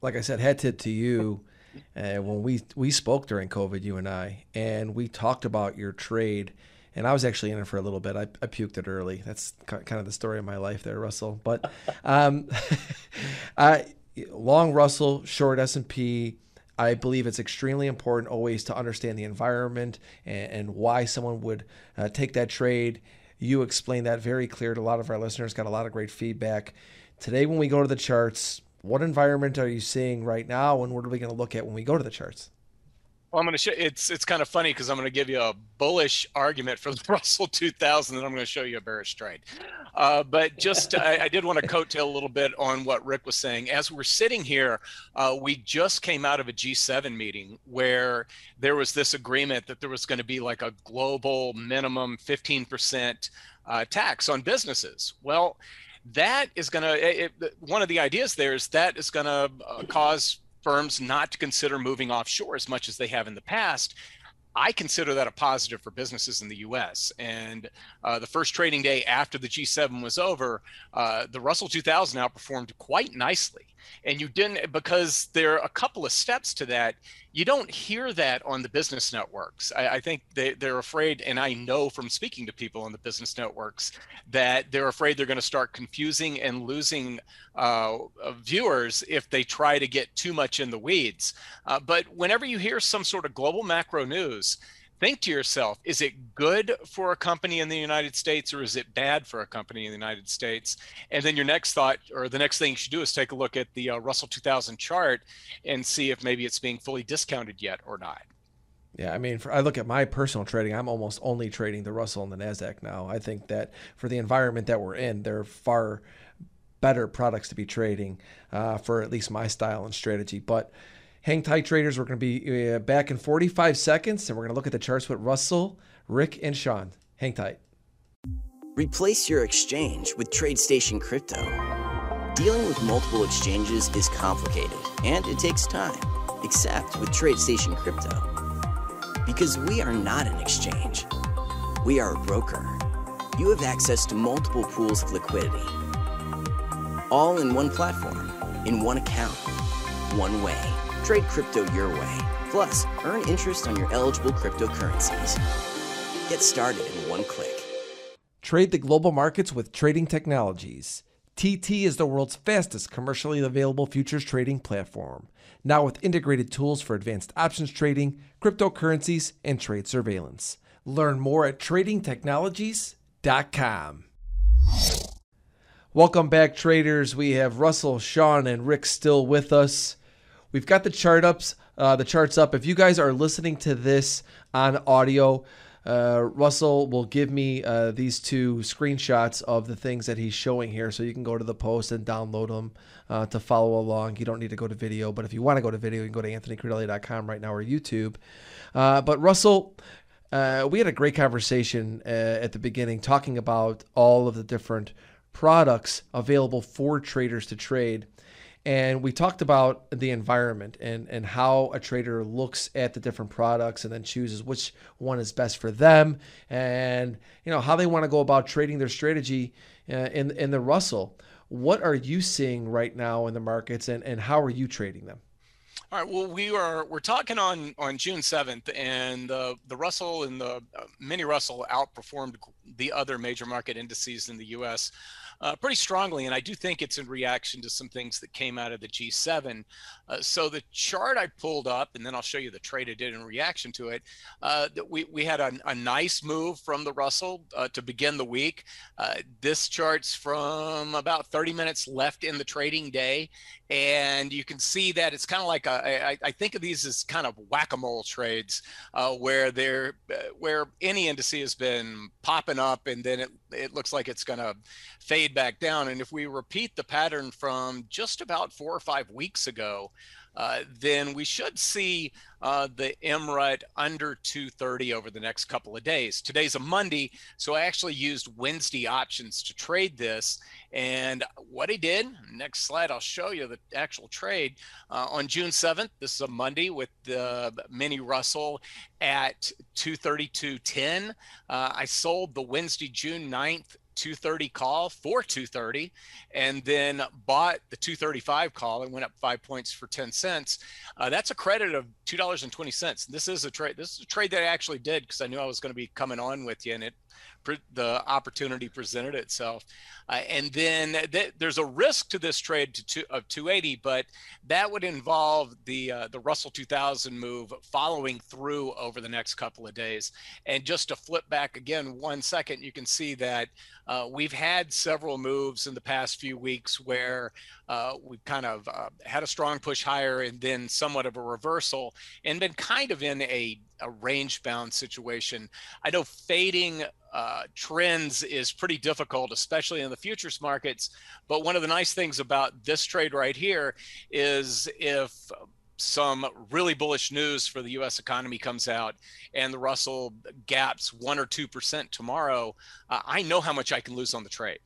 like 0.00 0.16
I 0.16 0.22
said, 0.22 0.40
head 0.40 0.58
tip 0.58 0.78
to 0.78 0.90
you. 0.90 1.42
Uh, 1.96 2.16
when 2.16 2.42
we 2.42 2.60
we 2.76 2.90
spoke 2.90 3.26
during 3.26 3.48
COVID, 3.48 3.82
you 3.82 3.96
and 3.96 4.08
I, 4.08 4.44
and 4.54 4.94
we 4.94 5.08
talked 5.08 5.44
about 5.44 5.76
your 5.76 5.90
trade, 5.90 6.52
and 6.94 7.04
I 7.04 7.12
was 7.12 7.24
actually 7.24 7.50
in 7.50 7.58
it 7.58 7.66
for 7.66 7.78
a 7.78 7.82
little 7.82 7.98
bit. 7.98 8.14
I, 8.14 8.22
I 8.40 8.46
puked 8.46 8.78
it 8.78 8.86
early. 8.86 9.22
That's 9.26 9.54
kind 9.66 9.98
of 9.98 10.04
the 10.04 10.12
story 10.12 10.38
of 10.38 10.44
my 10.44 10.56
life 10.56 10.84
there, 10.84 11.00
Russell. 11.00 11.40
But 11.42 11.70
um, 12.04 12.48
I, 13.58 13.86
long 14.30 14.72
Russell, 14.72 15.24
short 15.24 15.58
S 15.58 15.74
and 15.74 15.86
P. 15.86 16.38
I 16.78 16.94
believe 16.94 17.26
it's 17.26 17.38
extremely 17.38 17.86
important 17.86 18.32
always 18.32 18.64
to 18.64 18.76
understand 18.76 19.18
the 19.18 19.24
environment 19.24 19.98
and, 20.26 20.52
and 20.52 20.74
why 20.74 21.04
someone 21.04 21.40
would 21.42 21.64
uh, 21.96 22.08
take 22.08 22.32
that 22.32 22.48
trade. 22.48 23.00
You 23.38 23.62
explained 23.62 24.06
that 24.06 24.20
very 24.20 24.46
clear 24.46 24.74
to 24.74 24.80
a 24.80 24.82
lot 24.82 25.00
of 25.00 25.10
our 25.10 25.18
listeners, 25.18 25.54
got 25.54 25.66
a 25.66 25.70
lot 25.70 25.86
of 25.86 25.92
great 25.92 26.10
feedback. 26.10 26.74
Today, 27.20 27.46
when 27.46 27.58
we 27.58 27.68
go 27.68 27.82
to 27.82 27.88
the 27.88 27.96
charts, 27.96 28.62
what 28.82 29.02
environment 29.02 29.58
are 29.58 29.68
you 29.68 29.80
seeing 29.80 30.24
right 30.24 30.46
now, 30.46 30.82
and 30.82 30.92
what 30.92 31.04
are 31.04 31.08
we 31.08 31.18
going 31.18 31.30
to 31.30 31.36
look 31.36 31.54
at 31.54 31.64
when 31.64 31.74
we 31.74 31.84
go 31.84 31.96
to 31.96 32.04
the 32.04 32.10
charts? 32.10 32.50
Well, 33.34 33.40
I'm 33.40 33.46
going 33.46 33.54
to 33.54 33.58
show 33.58 33.72
it's 33.76 34.10
it's 34.10 34.24
kind 34.24 34.40
of 34.42 34.46
funny 34.46 34.70
because 34.70 34.88
I'm 34.88 34.96
going 34.96 35.08
to 35.08 35.10
give 35.10 35.28
you 35.28 35.40
a 35.40 35.54
bullish 35.76 36.24
argument 36.36 36.78
for 36.78 36.92
the 36.94 37.02
Russell 37.08 37.48
2000, 37.48 38.16
and 38.16 38.24
I'm 38.24 38.30
going 38.30 38.38
to 38.38 38.46
show 38.46 38.62
you 38.62 38.76
a 38.76 38.80
bearish 38.80 39.16
trade. 39.16 39.40
Uh, 39.92 40.22
but 40.22 40.56
just, 40.56 40.96
I, 40.96 41.24
I, 41.24 41.28
did 41.28 41.44
want 41.44 41.58
to 41.58 41.66
coattail 41.66 42.04
a 42.04 42.14
little 42.14 42.28
bit 42.28 42.52
on 42.60 42.84
what 42.84 43.04
Rick 43.04 43.26
was 43.26 43.34
saying. 43.34 43.70
As 43.70 43.90
we're 43.90 44.04
sitting 44.04 44.44
here, 44.44 44.78
uh, 45.16 45.36
we 45.40 45.56
just 45.56 46.00
came 46.00 46.24
out 46.24 46.38
of 46.38 46.48
a 46.48 46.52
G7 46.52 47.16
meeting 47.16 47.58
where 47.64 48.28
there 48.60 48.76
was 48.76 48.92
this 48.92 49.14
agreement 49.14 49.66
that 49.66 49.80
there 49.80 49.90
was 49.90 50.06
going 50.06 50.20
to 50.20 50.24
be 50.24 50.38
like 50.38 50.62
a 50.62 50.72
global 50.84 51.54
minimum 51.54 52.16
15% 52.24 53.30
uh, 53.66 53.84
tax 53.90 54.28
on 54.28 54.42
businesses. 54.42 55.14
Well, 55.24 55.56
that 56.12 56.50
is 56.54 56.70
going 56.70 56.84
to, 56.84 57.30
one 57.58 57.82
of 57.82 57.88
the 57.88 57.98
ideas 57.98 58.36
there 58.36 58.54
is 58.54 58.68
that 58.68 58.96
is 58.96 59.10
going 59.10 59.26
to 59.26 59.50
uh, 59.66 59.82
cause 59.88 60.38
firms 60.64 61.00
not 61.00 61.30
to 61.30 61.38
consider 61.38 61.78
moving 61.78 62.10
offshore 62.10 62.56
as 62.56 62.68
much 62.68 62.88
as 62.88 62.96
they 62.96 63.06
have 63.06 63.28
in 63.28 63.36
the 63.36 63.42
past 63.42 63.94
I 64.56 64.70
consider 64.72 65.14
that 65.14 65.26
a 65.26 65.32
positive 65.32 65.82
for 65.82 65.90
businesses 65.90 66.40
in 66.40 66.48
the 66.48 66.58
U.S. 66.58 67.12
And 67.18 67.68
uh, 68.04 68.20
the 68.20 68.26
first 68.26 68.54
trading 68.54 68.82
day 68.82 69.02
after 69.04 69.36
the 69.36 69.48
G7 69.48 70.02
was 70.02 70.16
over, 70.16 70.62
uh, 70.92 71.26
the 71.30 71.40
Russell 71.40 71.68
2000 71.68 72.20
outperformed 72.20 72.70
quite 72.78 73.14
nicely. 73.14 73.64
And 74.04 74.20
you 74.20 74.28
didn't 74.28 74.70
because 74.70 75.28
there 75.32 75.54
are 75.54 75.64
a 75.64 75.68
couple 75.68 76.06
of 76.06 76.12
steps 76.12 76.54
to 76.54 76.66
that 76.66 76.94
you 77.34 77.44
don't 77.44 77.68
hear 77.68 78.12
that 78.12 78.46
on 78.46 78.62
the 78.62 78.68
business 78.68 79.12
networks. 79.12 79.72
I, 79.76 79.88
I, 79.88 80.00
think 80.00 80.22
they, 80.34 80.54
they're 80.54 80.78
afraid, 80.78 81.20
and 81.22 81.38
I 81.38 81.52
know 81.52 81.90
from 81.90 82.08
speaking 82.08 82.46
to 82.46 82.52
people 82.52 82.82
on 82.82 82.92
the 82.92 82.98
business 82.98 83.36
networks 83.36 83.90
that 84.30 84.70
they're 84.70 84.86
afraid 84.86 85.16
they're 85.16 85.26
going 85.26 85.36
to 85.36 85.42
start 85.42 85.72
confusing 85.72 86.40
and 86.40 86.62
losing 86.62 87.18
uh, 87.56 87.98
viewers 88.40 89.02
if 89.08 89.28
they 89.30 89.42
try 89.42 89.80
to 89.80 89.88
get 89.88 90.14
too 90.14 90.32
much 90.32 90.60
in 90.60 90.70
the 90.70 90.78
weeds. 90.78 91.34
Uh, 91.66 91.80
but 91.80 92.04
whenever 92.14 92.44
you 92.46 92.56
hear 92.56 92.78
some 92.78 93.02
sort 93.02 93.24
of 93.24 93.34
global 93.34 93.64
macro 93.64 94.04
news, 94.04 94.58
think 95.04 95.20
to 95.20 95.30
yourself 95.30 95.78
is 95.84 96.00
it 96.00 96.34
good 96.34 96.74
for 96.86 97.12
a 97.12 97.16
company 97.16 97.60
in 97.60 97.68
the 97.68 97.76
united 97.76 98.16
states 98.16 98.54
or 98.54 98.62
is 98.62 98.74
it 98.74 98.86
bad 98.94 99.26
for 99.26 99.42
a 99.42 99.46
company 99.46 99.84
in 99.84 99.92
the 99.92 99.98
united 99.98 100.26
states 100.26 100.78
and 101.10 101.22
then 101.22 101.36
your 101.36 101.44
next 101.44 101.74
thought 101.74 101.98
or 102.14 102.26
the 102.26 102.38
next 102.38 102.56
thing 102.56 102.70
you 102.70 102.76
should 102.76 102.90
do 102.90 103.02
is 103.02 103.12
take 103.12 103.30
a 103.30 103.34
look 103.34 103.54
at 103.54 103.66
the 103.74 103.90
uh, 103.90 103.98
russell 103.98 104.26
2000 104.26 104.78
chart 104.78 105.20
and 105.66 105.84
see 105.84 106.10
if 106.10 106.24
maybe 106.24 106.46
it's 106.46 106.58
being 106.58 106.78
fully 106.78 107.02
discounted 107.02 107.60
yet 107.60 107.80
or 107.86 107.98
not 107.98 108.22
yeah, 108.96 109.12
I 109.12 109.18
mean, 109.18 109.38
for, 109.38 109.52
I 109.52 109.58
look 109.58 109.76
at 109.76 109.88
my 109.88 110.04
personal 110.04 110.44
trading. 110.44 110.72
I'm 110.72 110.86
almost 110.86 111.18
only 111.20 111.50
trading 111.50 111.82
the 111.82 111.90
Russell 111.90 112.22
and 112.22 112.30
the 112.30 112.36
Nasdaq 112.36 112.80
now. 112.80 113.08
I 113.08 113.18
think 113.18 113.48
that 113.48 113.72
for 113.96 114.08
the 114.08 114.18
environment 114.18 114.68
that 114.68 114.80
we're 114.80 114.94
in, 114.94 115.24
there 115.24 115.40
are 115.40 115.44
far 115.44 116.00
better 116.80 117.08
products 117.08 117.48
to 117.48 117.56
be 117.56 117.66
trading 117.66 118.20
uh, 118.52 118.78
for 118.78 119.02
at 119.02 119.10
least 119.10 119.32
my 119.32 119.48
style 119.48 119.84
and 119.84 119.92
strategy. 119.92 120.38
But 120.38 120.70
Hang 121.24 121.40
tight, 121.40 121.64
traders. 121.64 121.98
We're 121.98 122.04
going 122.04 122.20
to 122.20 122.38
be 122.38 122.74
uh, 122.74 122.80
back 122.80 123.10
in 123.10 123.16
45 123.16 123.78
seconds, 123.78 124.28
and 124.28 124.36
we're 124.36 124.44
going 124.44 124.50
to 124.50 124.54
look 124.54 124.66
at 124.66 124.72
the 124.72 124.78
charts 124.78 125.08
with 125.08 125.20
Russell, 125.20 125.78
Rick, 126.06 126.38
and 126.42 126.54
Sean. 126.54 126.90
Hang 127.16 127.32
tight. 127.32 127.60
Replace 128.76 129.30
your 129.30 129.42
exchange 129.42 130.12
with 130.18 130.28
TradeStation 130.28 131.00
Crypto. 131.00 131.42
Dealing 132.34 132.66
with 132.68 132.82
multiple 132.82 133.24
exchanges 133.24 133.88
is 133.96 134.10
complicated, 134.10 134.76
and 135.02 135.24
it 135.24 135.38
takes 135.38 135.66
time, 135.66 135.98
except 136.44 137.00
with 137.00 137.08
TradeStation 137.08 137.74
Crypto. 137.74 139.24
Because 139.24 139.56
we 139.56 139.80
are 139.80 139.94
not 139.94 140.26
an 140.26 140.38
exchange, 140.40 141.06
we 141.86 142.00
are 142.00 142.16
a 142.16 142.20
broker. 142.24 142.68
You 143.38 143.48
have 143.48 143.62
access 143.62 144.04
to 144.06 144.14
multiple 144.14 144.64
pools 144.64 145.02
of 145.02 145.12
liquidity, 145.12 145.64
all 147.10 147.38
in 147.38 147.54
one 147.54 147.70
platform, 147.70 148.30
in 148.66 148.80
one 148.80 148.98
account, 148.98 149.32
one 150.18 150.42
way. 150.42 150.60
Trade 151.04 151.24
crypto 151.24 151.70
your 151.74 151.90
way. 151.90 152.18
Plus, 152.50 152.86
earn 153.04 153.28
interest 153.28 153.68
on 153.68 153.76
your 153.76 153.92
eligible 153.92 154.32
cryptocurrencies. 154.32 155.36
Get 156.30 156.40
started 156.40 156.86
in 156.86 157.10
one 157.10 157.24
click. 157.24 157.62
Trade 158.40 158.70
the 158.70 158.78
global 158.78 159.12
markets 159.12 159.52
with 159.52 159.70
Trading 159.70 160.06
Technologies. 160.06 161.02
TT 161.36 161.70
is 161.70 161.98
the 161.98 162.06
world's 162.06 162.36
fastest 162.36 162.90
commercially 162.90 163.40
available 163.40 163.84
futures 163.86 164.24
trading 164.24 164.60
platform, 164.60 165.28
now 165.62 165.84
with 165.84 166.02
integrated 166.02 166.50
tools 166.50 166.80
for 166.80 166.94
advanced 166.94 167.34
options 167.36 167.70
trading, 167.70 168.18
cryptocurrencies, 168.40 169.32
and 169.44 169.60
trade 169.60 169.86
surveillance. 169.86 170.56
Learn 170.86 171.20
more 171.20 171.44
at 171.44 171.58
tradingtechnologies.com. 171.58 174.04
Welcome 175.92 176.28
back, 176.28 176.56
traders. 176.56 177.14
We 177.14 177.32
have 177.32 177.58
Russell, 177.58 177.98
Sean, 177.98 178.46
and 178.46 178.66
Rick 178.66 178.86
still 178.86 179.26
with 179.26 179.52
us. 179.52 179.96
We've 180.54 180.64
got 180.64 180.84
the 180.84 180.90
chart 180.90 181.24
ups, 181.24 181.56
uh, 181.76 181.96
the 181.96 182.04
charts 182.04 182.38
up. 182.38 182.54
If 182.54 182.64
you 182.64 182.76
guys 182.76 183.00
are 183.00 183.12
listening 183.12 183.56
to 183.56 183.74
this 183.74 184.22
on 184.54 184.76
audio, 184.86 185.42
uh, 185.84 186.20
Russell 186.32 186.88
will 186.88 187.06
give 187.06 187.28
me 187.28 187.64
uh, 187.64 187.90
these 187.90 188.20
two 188.20 188.58
screenshots 188.58 189.42
of 189.42 189.66
the 189.66 189.74
things 189.74 190.06
that 190.06 190.16
he's 190.16 190.32
showing 190.32 190.70
here, 190.70 190.92
so 190.92 191.02
you 191.02 191.12
can 191.12 191.24
go 191.24 191.36
to 191.36 191.42
the 191.42 191.56
post 191.56 191.90
and 191.90 192.06
download 192.06 192.46
them 192.46 192.70
uh, 193.10 193.26
to 193.26 193.40
follow 193.40 193.80
along. 193.80 194.18
You 194.18 194.26
don't 194.26 194.38
need 194.38 194.50
to 194.50 194.56
go 194.56 194.68
to 194.68 194.76
video, 194.76 195.10
but 195.10 195.24
if 195.24 195.32
you 195.32 195.42
want 195.42 195.56
to 195.56 195.60
go 195.60 195.72
to 195.72 195.76
video, 195.76 196.02
you 196.04 196.08
can 196.08 196.12
go 196.12 196.22
to 196.22 196.30
anthonycrudele.com 196.30 197.28
right 197.28 197.40
now 197.40 197.52
or 197.52 197.64
YouTube. 197.64 198.14
Uh, 198.76 199.00
but 199.00 199.20
Russell, 199.20 199.74
uh, 200.30 200.68
we 200.70 200.78
had 200.78 200.86
a 200.86 200.92
great 200.92 201.16
conversation 201.16 202.00
uh, 202.06 202.08
at 202.08 202.52
the 202.52 202.60
beginning 202.60 203.00
talking 203.00 203.38
about 203.38 203.82
all 203.96 204.28
of 204.28 204.36
the 204.36 204.44
different 204.44 204.92
products 205.32 206.02
available 206.14 206.62
for 206.62 207.00
traders 207.00 207.46
to 207.46 207.56
trade 207.56 208.06
and 208.66 209.02
we 209.02 209.12
talked 209.12 209.42
about 209.42 209.90
the 209.90 210.10
environment 210.10 210.76
and 210.80 211.08
and 211.08 211.26
how 211.26 211.70
a 211.74 211.80
trader 211.80 212.24
looks 212.24 212.70
at 212.74 212.94
the 212.94 213.00
different 213.00 213.30
products 213.30 213.84
and 213.84 213.92
then 213.92 214.02
chooses 214.02 214.42
which 214.42 214.74
one 214.98 215.18
is 215.18 215.32
best 215.32 215.58
for 215.58 215.70
them 215.70 216.18
and 216.48 217.18
you 217.44 217.52
know 217.52 217.60
how 217.60 217.76
they 217.76 217.86
want 217.86 218.04
to 218.04 218.08
go 218.08 218.20
about 218.20 218.46
trading 218.46 218.78
their 218.78 218.88
strategy 218.88 219.52
uh, 219.92 220.08
in 220.12 220.30
in 220.32 220.50
the 220.50 220.60
Russell. 220.60 221.18
What 221.48 221.82
are 221.82 221.94
you 221.94 222.20
seeing 222.20 222.68
right 222.68 222.94
now 222.96 223.26
in 223.26 223.34
the 223.34 223.40
markets 223.40 223.88
and 223.88 224.02
and 224.02 224.20
how 224.20 224.40
are 224.40 224.50
you 224.50 224.66
trading 224.66 225.06
them? 225.06 225.18
All 225.92 226.00
right. 226.00 226.08
Well, 226.08 226.26
we 226.26 226.50
are 226.54 226.84
we're 226.84 227.00
talking 227.00 227.38
on 227.38 227.74
on 227.78 227.98
June 227.98 228.22
seventh, 228.22 228.68
and 228.74 229.28
the 229.28 229.56
the 229.68 229.76
Russell 229.76 230.24
and 230.24 230.40
the 230.40 230.62
uh, 230.76 230.84
mini 231.00 231.24
Russell 231.24 231.66
outperformed 231.70 232.36
the 232.76 232.92
other 232.92 233.18
major 233.18 233.46
market 233.46 233.76
indices 233.76 234.28
in 234.28 234.36
the 234.36 234.46
U.S 234.46 234.90
uh, 235.40 235.54
pretty 235.56 235.76
strongly. 235.76 236.26
And 236.26 236.34
I 236.34 236.40
do 236.40 236.54
think 236.54 236.82
it's 236.82 236.98
in 236.98 237.06
reaction 237.06 237.60
to 237.62 237.70
some 237.70 237.88
things 237.88 238.20
that 238.20 238.32
came 238.32 238.58
out 238.58 238.72
of 238.72 238.80
the 238.80 238.88
G7. 238.88 239.64
Uh, 240.08 240.20
so 240.20 240.48
the 240.48 240.62
chart 240.72 241.16
I 241.16 241.26
pulled 241.38 241.66
up, 241.66 241.90
and 241.94 242.04
then 242.04 242.14
I'll 242.14 242.22
show 242.22 242.38
you 242.38 242.50
the 242.50 242.58
trade 242.58 242.88
I 242.88 242.94
did 242.94 243.14
in 243.14 243.22
reaction 243.22 243.72
to 243.72 243.88
it. 243.88 244.02
Uh, 244.42 244.68
we, 244.88 245.04
we 245.04 245.24
had 245.24 245.40
a, 245.40 245.52
a, 245.66 245.74
nice 245.74 246.22
move 246.22 246.58
from 246.60 246.84
the 246.84 246.92
Russell 246.92 247.42
uh, 247.56 247.68
to 247.68 247.82
begin 247.82 248.16
the 248.16 248.24
week. 248.24 248.64
Uh, 248.96 249.16
this 249.40 249.68
chart's 249.68 250.14
from 250.14 250.94
about 250.94 251.26
30 251.26 251.52
minutes 251.52 251.86
left 251.86 252.24
in 252.24 252.38
the 252.38 252.44
trading 252.44 252.90
day. 252.90 253.28
And 253.70 254.32
you 254.32 254.44
can 254.44 254.58
see 254.58 254.92
that 254.92 255.14
it's 255.14 255.24
kind 255.24 255.40
of 255.40 255.48
like 255.48 255.66
a, 255.66 256.06
I, 256.06 256.18
I 256.22 256.30
think 256.30 256.54
of 256.54 256.60
these 256.60 256.84
as 256.84 257.02
kind 257.02 257.26
of 257.26 257.34
whack-a-mole 257.48 258.02
trades 258.02 258.62
uh, 258.92 259.12
where 259.12 259.50
they're, 259.50 259.94
where 260.38 260.66
any 260.82 261.06
indice 261.06 261.40
has 261.40 261.54
been 261.54 262.10
popping 262.22 262.58
up 262.58 262.86
and 262.86 263.02
then 263.02 263.20
it, 263.20 263.30
it 263.52 263.74
looks 263.74 263.92
like 263.92 264.08
it's 264.08 264.24
going 264.24 264.38
to 264.38 264.54
fade 265.00 265.34
back 265.34 265.60
down. 265.60 265.88
And 265.88 266.00
if 266.00 266.12
we 266.12 266.26
repeat 266.26 266.76
the 266.76 266.84
pattern 266.84 267.30
from 267.30 267.86
just 267.88 268.20
about 268.20 268.52
four 268.52 268.74
or 268.74 268.80
five 268.80 269.08
weeks 269.10 269.46
ago, 269.46 269.90
uh, 270.36 270.60
then 270.80 271.14
we 271.14 271.24
should 271.24 271.58
see 271.58 272.12
uh, 272.42 272.68
the 272.76 272.94
MRUT 273.02 273.62
under 273.76 274.16
230 274.22 274.92
over 274.92 275.10
the 275.10 275.20
next 275.20 275.46
couple 275.46 275.76
of 275.76 275.82
days. 275.82 276.20
Today's 276.20 276.54
a 276.54 276.58
Monday, 276.58 277.10
so 277.38 277.54
I 277.54 277.62
actually 277.62 277.94
used 277.94 278.28
Wednesday 278.36 278.86
options 278.86 279.42
to 279.44 279.54
trade 279.54 279.96
this. 279.96 280.38
And 280.72 281.24
what 281.48 281.70
I 281.70 281.76
did, 281.76 282.06
next 282.32 282.66
slide, 282.66 282.90
I'll 282.90 283.00
show 283.00 283.30
you 283.30 283.46
the 283.46 283.58
actual 283.74 284.08
trade. 284.08 284.56
Uh, 284.90 285.06
on 285.10 285.26
June 285.26 285.50
7th, 285.50 285.88
this 286.00 286.16
is 286.16 286.20
a 286.20 286.28
Monday 286.28 286.68
with 286.68 286.90
the 287.04 287.52
mini 287.70 288.00
Russell 288.00 288.60
at 289.00 289.50
232.10. 289.76 291.10
Uh, 291.10 291.12
I 291.48 291.84
sold 291.86 292.34
the 292.34 292.42
Wednesday, 292.42 292.88
June 292.88 293.30
9th 293.30 293.76
230 293.94 294.48
call 294.50 294.88
for 294.88 295.22
230 295.22 295.92
and 296.34 296.64
then 296.64 297.02
bought 297.26 297.58
the 297.70 297.76
235 297.76 298.54
call 298.54 298.82
and 298.82 298.92
went 298.92 299.04
up 299.04 299.12
five 299.20 299.42
points 299.42 299.72
for 299.72 299.86
10 299.86 300.12
cents. 300.12 300.58
Uh, 300.96 301.08
that's 301.10 301.30
a 301.30 301.34
credit 301.34 301.74
of 301.74 301.86
$2.20 302.06 303.06
this 303.06 303.28
is 303.28 303.44
a 303.44 303.50
trade 303.50 303.76
this 303.76 303.94
is 303.94 304.00
a 304.00 304.06
trade 304.06 304.30
that 304.30 304.42
i 304.42 304.46
actually 304.46 304.78
did 304.78 305.02
because 305.02 305.20
i 305.20 305.26
knew 305.26 305.38
i 305.38 305.44
was 305.44 305.60
going 305.60 305.70
to 305.70 305.76
be 305.76 305.90
coming 305.94 306.20
on 306.20 306.44
with 306.44 306.64
you 306.66 306.74
and 306.74 306.84
it 306.84 306.94
the 307.72 308.02
opportunity 308.06 308.68
presented 308.68 309.14
itself. 309.14 309.64
Uh, 310.08 310.20
and 310.28 310.52
then 310.52 310.96
th- 311.10 311.32
there's 311.38 311.58
a 311.58 311.64
risk 311.64 312.10
to 312.10 312.18
this 312.18 312.38
trade 312.38 312.74
to 312.74 312.84
two, 312.84 313.04
of 313.10 313.26
280, 313.28 313.80
but 313.82 314.04
that 314.46 314.70
would 314.70 314.84
involve 314.84 315.54
the 315.64 315.90
uh, 315.90 316.08
the 316.08 316.20
Russell 316.20 316.50
2000 316.50 317.18
move 317.18 317.52
following 317.62 318.20
through 318.20 318.74
over 318.74 319.00
the 319.00 319.08
next 319.08 319.36
couple 319.36 319.66
of 319.66 319.74
days. 319.74 320.12
And 320.44 320.64
just 320.64 320.88
to 320.88 320.96
flip 320.96 321.28
back 321.30 321.56
again 321.56 321.98
one 321.98 322.20
second, 322.20 322.62
you 322.62 322.72
can 322.72 322.84
see 322.84 323.14
that 323.14 323.48
uh, 323.86 324.06
we've 324.10 324.32
had 324.32 324.72
several 324.72 325.16
moves 325.16 325.66
in 325.66 325.74
the 325.74 325.80
past 325.80 326.20
few 326.20 326.36
weeks 326.36 326.80
where 326.80 327.32
uh, 327.68 327.94
we've 328.02 328.24
kind 328.24 328.44
of 328.44 328.68
uh, 328.68 328.88
had 329.04 329.22
a 329.22 329.26
strong 329.26 329.58
push 329.58 329.82
higher 329.82 330.20
and 330.22 330.40
then 330.40 330.68
somewhat 330.68 331.06
of 331.06 331.16
a 331.16 331.22
reversal 331.22 331.94
and 332.24 332.40
been 332.40 332.52
kind 332.54 332.90
of 332.90 333.02
in 333.02 333.22
a 333.22 333.58
a 333.80 333.90
range 333.90 334.42
bound 334.42 334.72
situation. 334.72 335.48
I 335.84 335.90
know 335.90 336.04
fading 336.04 336.84
uh, 337.12 337.44
trends 337.54 338.22
is 338.24 338.50
pretty 338.50 338.76
difficult, 338.76 339.30
especially 339.30 339.80
in 339.80 339.90
the 339.90 339.96
futures 339.96 340.40
markets. 340.40 340.90
But 341.28 341.44
one 341.44 341.56
of 341.56 341.62
the 341.62 341.68
nice 341.68 341.94
things 341.94 342.18
about 342.18 342.64
this 342.64 342.84
trade 342.84 343.14
right 343.14 343.36
here 343.36 343.74
is 344.10 344.68
if 344.78 345.30
some 345.76 346.26
really 346.50 346.74
bullish 346.74 347.12
news 347.12 347.46
for 347.46 347.62
the 347.62 347.70
US 347.72 347.98
economy 347.98 348.38
comes 348.38 348.68
out 348.68 348.94
and 349.32 349.52
the 349.52 349.58
Russell 349.58 350.12
gaps 350.46 350.92
one 350.92 351.18
or 351.18 351.26
2% 351.26 351.90
tomorrow, 351.90 352.54
uh, 352.90 353.00
I 353.04 353.22
know 353.22 353.40
how 353.40 353.52
much 353.52 353.72
I 353.72 353.80
can 353.80 353.94
lose 353.94 354.14
on 354.14 354.24
the 354.24 354.30
trade. 354.30 354.58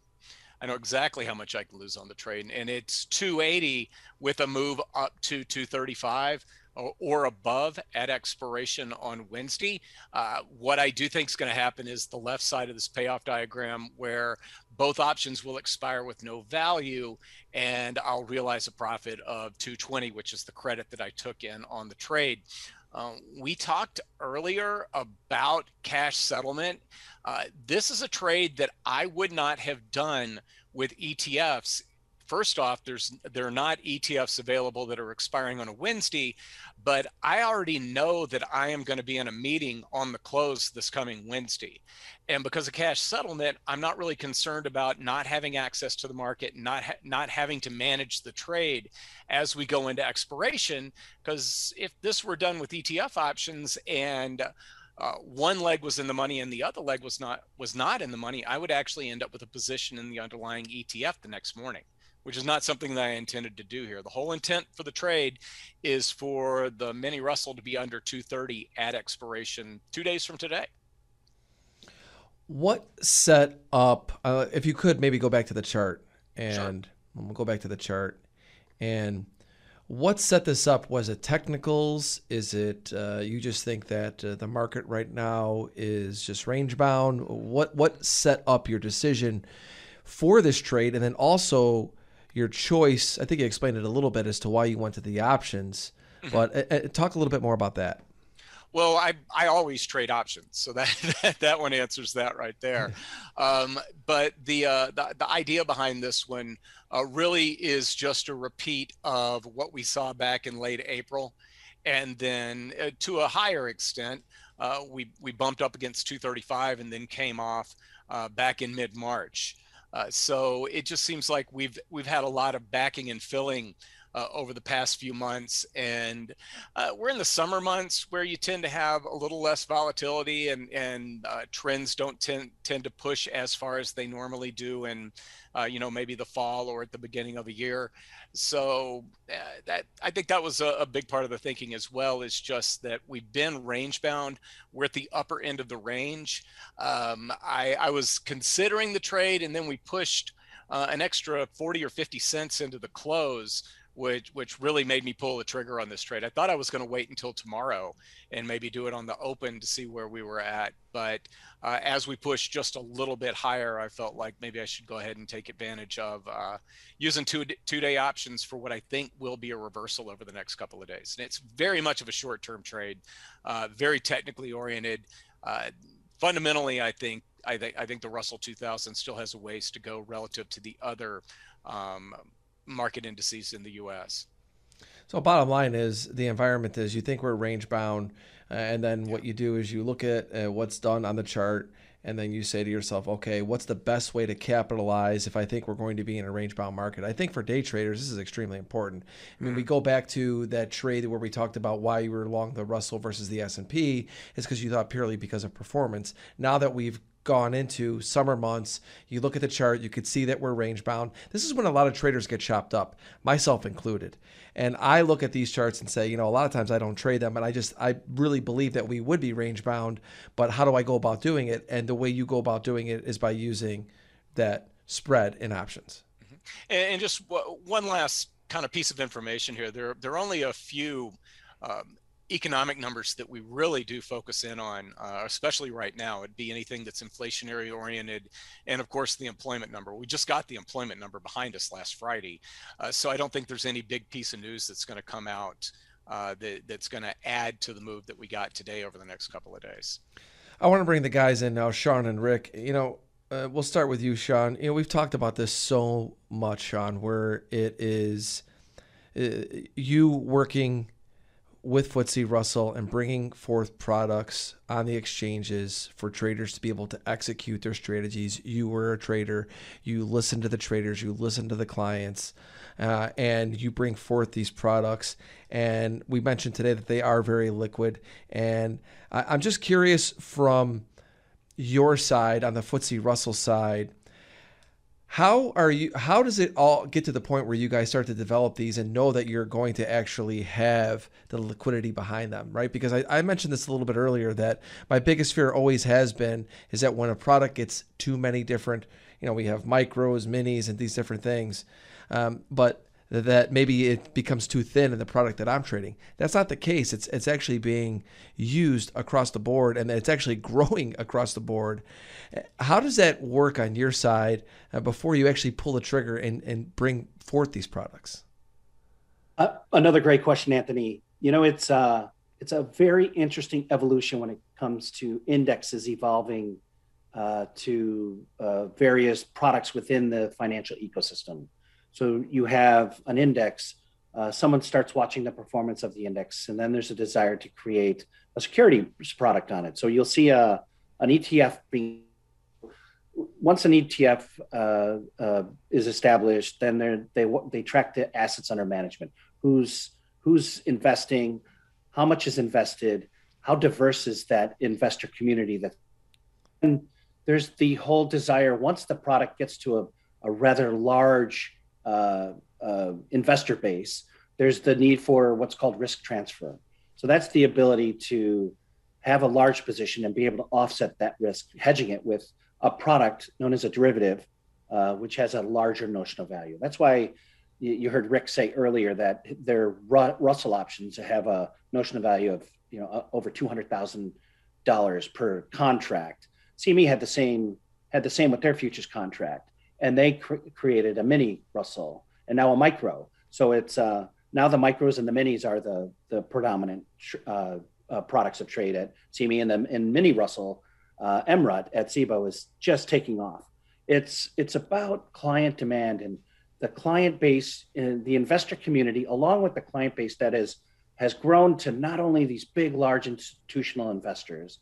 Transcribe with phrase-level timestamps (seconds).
[0.60, 2.50] I know exactly how much I can lose on the trade.
[2.52, 3.90] And it's 280
[4.20, 6.44] with a move up to 235
[6.98, 9.80] or, above at expiration on Wednesday.
[10.12, 12.88] Uh, what I do think is going to happen is the left side of this
[12.88, 14.36] payoff diagram where
[14.76, 17.16] both options will expire with no value
[17.52, 21.64] and I'll realize a profit of 220, which is the credit that I took in
[21.68, 22.40] on the trade.
[22.94, 26.80] Um, we talked earlier about cash settlement.
[27.24, 30.40] Uh, this is a trade that I would not have done
[30.72, 31.82] with ETFs
[32.28, 36.36] first off, there's there are not ETFs available that are expiring on a Wednesday,
[36.84, 40.18] but I already know that I am going to be in a meeting on the
[40.18, 41.80] close this coming Wednesday.
[42.28, 46.14] And because of cash settlement, I'm not really concerned about not having access to the
[46.14, 48.90] market, not ha- not having to manage the trade
[49.30, 50.92] as we go into expiration.
[51.24, 54.42] Because if this were done with ETF options and
[54.98, 58.02] uh, one leg was in the money and the other leg was not was not
[58.02, 61.22] in the money, I would actually end up with a position in the underlying ETF
[61.22, 61.84] the next morning
[62.22, 64.02] which is not something that I intended to do here.
[64.02, 65.38] The whole intent for the trade
[65.82, 70.66] is for the mini Russell to be under 230 at expiration two days from today.
[72.46, 76.04] What set up, uh, if you could maybe go back to the chart
[76.36, 77.24] and sure.
[77.24, 78.20] we'll go back to the chart
[78.80, 79.26] and
[79.88, 80.90] what set this up?
[80.90, 82.20] Was it technicals?
[82.28, 86.76] Is it uh, you just think that uh, the market right now is just range
[86.76, 87.26] bound?
[87.26, 89.46] What what set up your decision
[90.04, 90.94] for this trade?
[90.94, 91.94] And then also,
[92.38, 93.18] your choice.
[93.18, 95.20] I think you explained it a little bit as to why you went to the
[95.20, 96.32] options, mm-hmm.
[96.32, 98.02] but uh, uh, talk a little bit more about that.
[98.72, 102.92] Well, I I always trade options, so that that, one answers that right there.
[103.36, 106.56] um, but the, uh, the the idea behind this one
[106.94, 111.34] uh, really is just a repeat of what we saw back in late April,
[111.86, 114.22] and then uh, to a higher extent,
[114.58, 117.74] uh, we we bumped up against 235 and then came off
[118.10, 119.56] uh, back in mid March.
[119.92, 123.74] Uh, so it just seems like we've we've had a lot of backing and filling
[124.14, 126.34] uh, over the past few months, and
[126.76, 130.48] uh, we're in the summer months where you tend to have a little less volatility,
[130.48, 134.86] and and uh, trends don't tend tend to push as far as they normally do,
[134.86, 135.12] and
[135.54, 137.90] uh, you know maybe the fall or at the beginning of a year.
[138.32, 139.34] So uh,
[139.66, 142.22] that I think that was a, a, big part of the thinking as well.
[142.22, 144.38] Is just that we've been range bound.
[144.72, 146.44] We're at the upper end of the range.
[146.78, 150.32] Um, I, I was considering the trade, and then we pushed.
[150.70, 153.62] Uh, an extra 40 or 50 cents into the close
[153.98, 156.22] which which really made me pull the trigger on this trade.
[156.22, 157.94] I thought I was going to wait until tomorrow
[158.30, 160.72] and maybe do it on the open to see where we were at.
[160.92, 161.20] But
[161.62, 164.86] uh, as we pushed just a little bit higher, I felt like maybe I should
[164.86, 166.58] go ahead and take advantage of uh,
[166.98, 170.32] using two two day options for what I think will be a reversal over the
[170.32, 171.16] next couple of days.
[171.18, 172.98] And it's very much of a short term trade,
[173.44, 175.00] uh, very technically oriented.
[175.42, 175.70] Uh,
[176.20, 179.80] fundamentally, I think I think I think the Russell 2000 still has a ways to
[179.80, 181.22] go relative to the other.
[181.66, 182.14] Um,
[182.68, 184.26] market indices in the U.S.
[185.08, 188.12] So, bottom line is the environment is you think we're range bound,
[188.50, 189.12] uh, and then yeah.
[189.12, 191.72] what you do is you look at uh, what's done on the chart,
[192.04, 195.44] and then you say to yourself, okay, what's the best way to capitalize if I
[195.44, 197.04] think we're going to be in a range bound market?
[197.04, 199.04] I think for day traders, this is extremely important.
[199.40, 199.68] I mean, we mm-hmm.
[199.68, 202.98] go back to that trade where we talked about why you were long the Russell
[202.98, 206.14] versus the S&P is because you thought purely because of performance.
[206.38, 210.24] Now that we've gone into summer months, you look at the chart, you could see
[210.24, 211.10] that we're range bound.
[211.30, 214.16] This is when a lot of traders get chopped up, myself included.
[214.56, 216.78] And I look at these charts and say, you know, a lot of times I
[216.78, 220.00] don't trade them, and I just I really believe that we would be range bound,
[220.36, 221.66] but how do I go about doing it?
[221.68, 223.86] And the way you go about doing it is by using
[224.34, 226.02] that spread in options.
[226.24, 226.36] Mm-hmm.
[226.70, 229.70] And just one last kind of piece of information here.
[229.70, 231.12] There, there are only a few
[231.60, 231.98] um,
[232.30, 236.50] economic numbers that we really do focus in on, uh, especially right now, it'd be
[236.50, 238.28] anything that's inflationary oriented,
[238.66, 239.94] and of course the employment number.
[239.94, 242.40] We just got the employment number behind us last Friday,
[242.80, 245.26] uh, so I don't think there's any big piece of news that's going to come
[245.26, 245.70] out
[246.06, 249.04] uh, that, that's going to add to the move that we got today over the
[249.04, 250.00] next couple of days.
[250.60, 252.50] I want to bring the guys in now, Sean and Rick.
[252.54, 252.98] You know,
[253.30, 254.56] uh, we'll start with you, Sean.
[254.56, 258.42] You know, we've talked about this so much, Sean, where it is
[259.18, 259.44] uh,
[259.76, 260.90] you working
[261.62, 266.86] with FTSE Russell and bringing forth products on the exchanges for traders to be able
[266.86, 268.40] to execute their strategies.
[268.44, 269.48] You were a trader,
[269.82, 272.32] you listen to the traders, you listen to the clients,
[272.78, 275.16] uh, and you bring forth these products.
[275.50, 278.00] And we mentioned today that they are very liquid.
[278.30, 278.78] And
[279.10, 280.84] I, I'm just curious from
[281.56, 283.90] your side, on the FTSE Russell side,
[285.10, 288.06] how are you how does it all get to the point where you guys start
[288.06, 292.50] to develop these and know that you're going to actually have the liquidity behind them
[292.52, 292.70] right?
[292.70, 296.12] Because I, I, mentioned this a little bit earlier that my biggest fear always has
[296.12, 298.84] been is that when a product gets too many different
[299.20, 301.64] you know we have micros minis and these different things
[302.10, 305.96] um, but that maybe it becomes too thin in the product that I'm trading.
[306.18, 306.92] That's not the case.
[306.92, 308.04] It's it's actually being
[308.36, 311.82] used across the board and it's actually growing across the board.
[312.60, 316.42] How does that work on your side uh, before you actually pull the trigger and,
[316.42, 318.24] and bring forth these products?
[319.38, 321.02] Uh, another great question, Anthony.
[321.20, 322.08] You know, it's uh,
[322.40, 326.58] it's a very interesting evolution when it comes to indexes evolving
[327.14, 331.46] uh, to uh, various products within the financial ecosystem.
[331.92, 333.74] So you have an index,
[334.14, 337.48] uh, someone starts watching the performance of the index, and then there's a desire to
[337.50, 338.04] create
[338.36, 339.78] a security product on it.
[339.78, 340.62] So you'll see a,
[341.00, 342.04] an ETF being
[343.40, 349.12] once an ETF uh, uh, is established, then they they track the assets under management.
[349.42, 351.40] Who's who's investing?
[351.90, 353.08] How much is invested?
[353.40, 355.58] How diverse is that investor community?
[355.58, 355.74] That
[356.62, 356.86] and
[357.26, 359.86] there's the whole desire once the product gets to a,
[360.22, 361.57] a rather large
[361.88, 364.04] uh, uh, investor base,
[364.36, 366.58] there's the need for what's called risk transfer.
[366.96, 368.54] So that's the ability to
[369.00, 372.70] have a large position and be able to offset that risk, hedging it with a
[372.70, 374.26] product known as a derivative,
[374.70, 376.58] uh, which has a larger notional value.
[376.60, 377.12] That's why
[377.60, 382.48] you, heard Rick say earlier that their Ru- Russell options have a notional value of
[382.70, 384.12] you know over two hundred thousand
[384.64, 386.28] dollars per contract.
[386.58, 387.56] CME had the same
[387.88, 389.48] had the same with their futures contract
[389.80, 393.08] and they cr- created a mini Russell and now a micro.
[393.30, 396.84] So it's uh, now the micros and the minis are the the predominant
[397.26, 397.58] uh,
[397.90, 400.62] uh, products of trade at CME, and the and mini Russell
[401.00, 403.44] uh, MRUT at Cboe is just taking off.
[403.86, 406.18] It's it's about client demand and
[406.60, 410.56] the client base the investor community, along with the client base that is
[410.96, 414.58] has grown to not only these big, large institutional investors,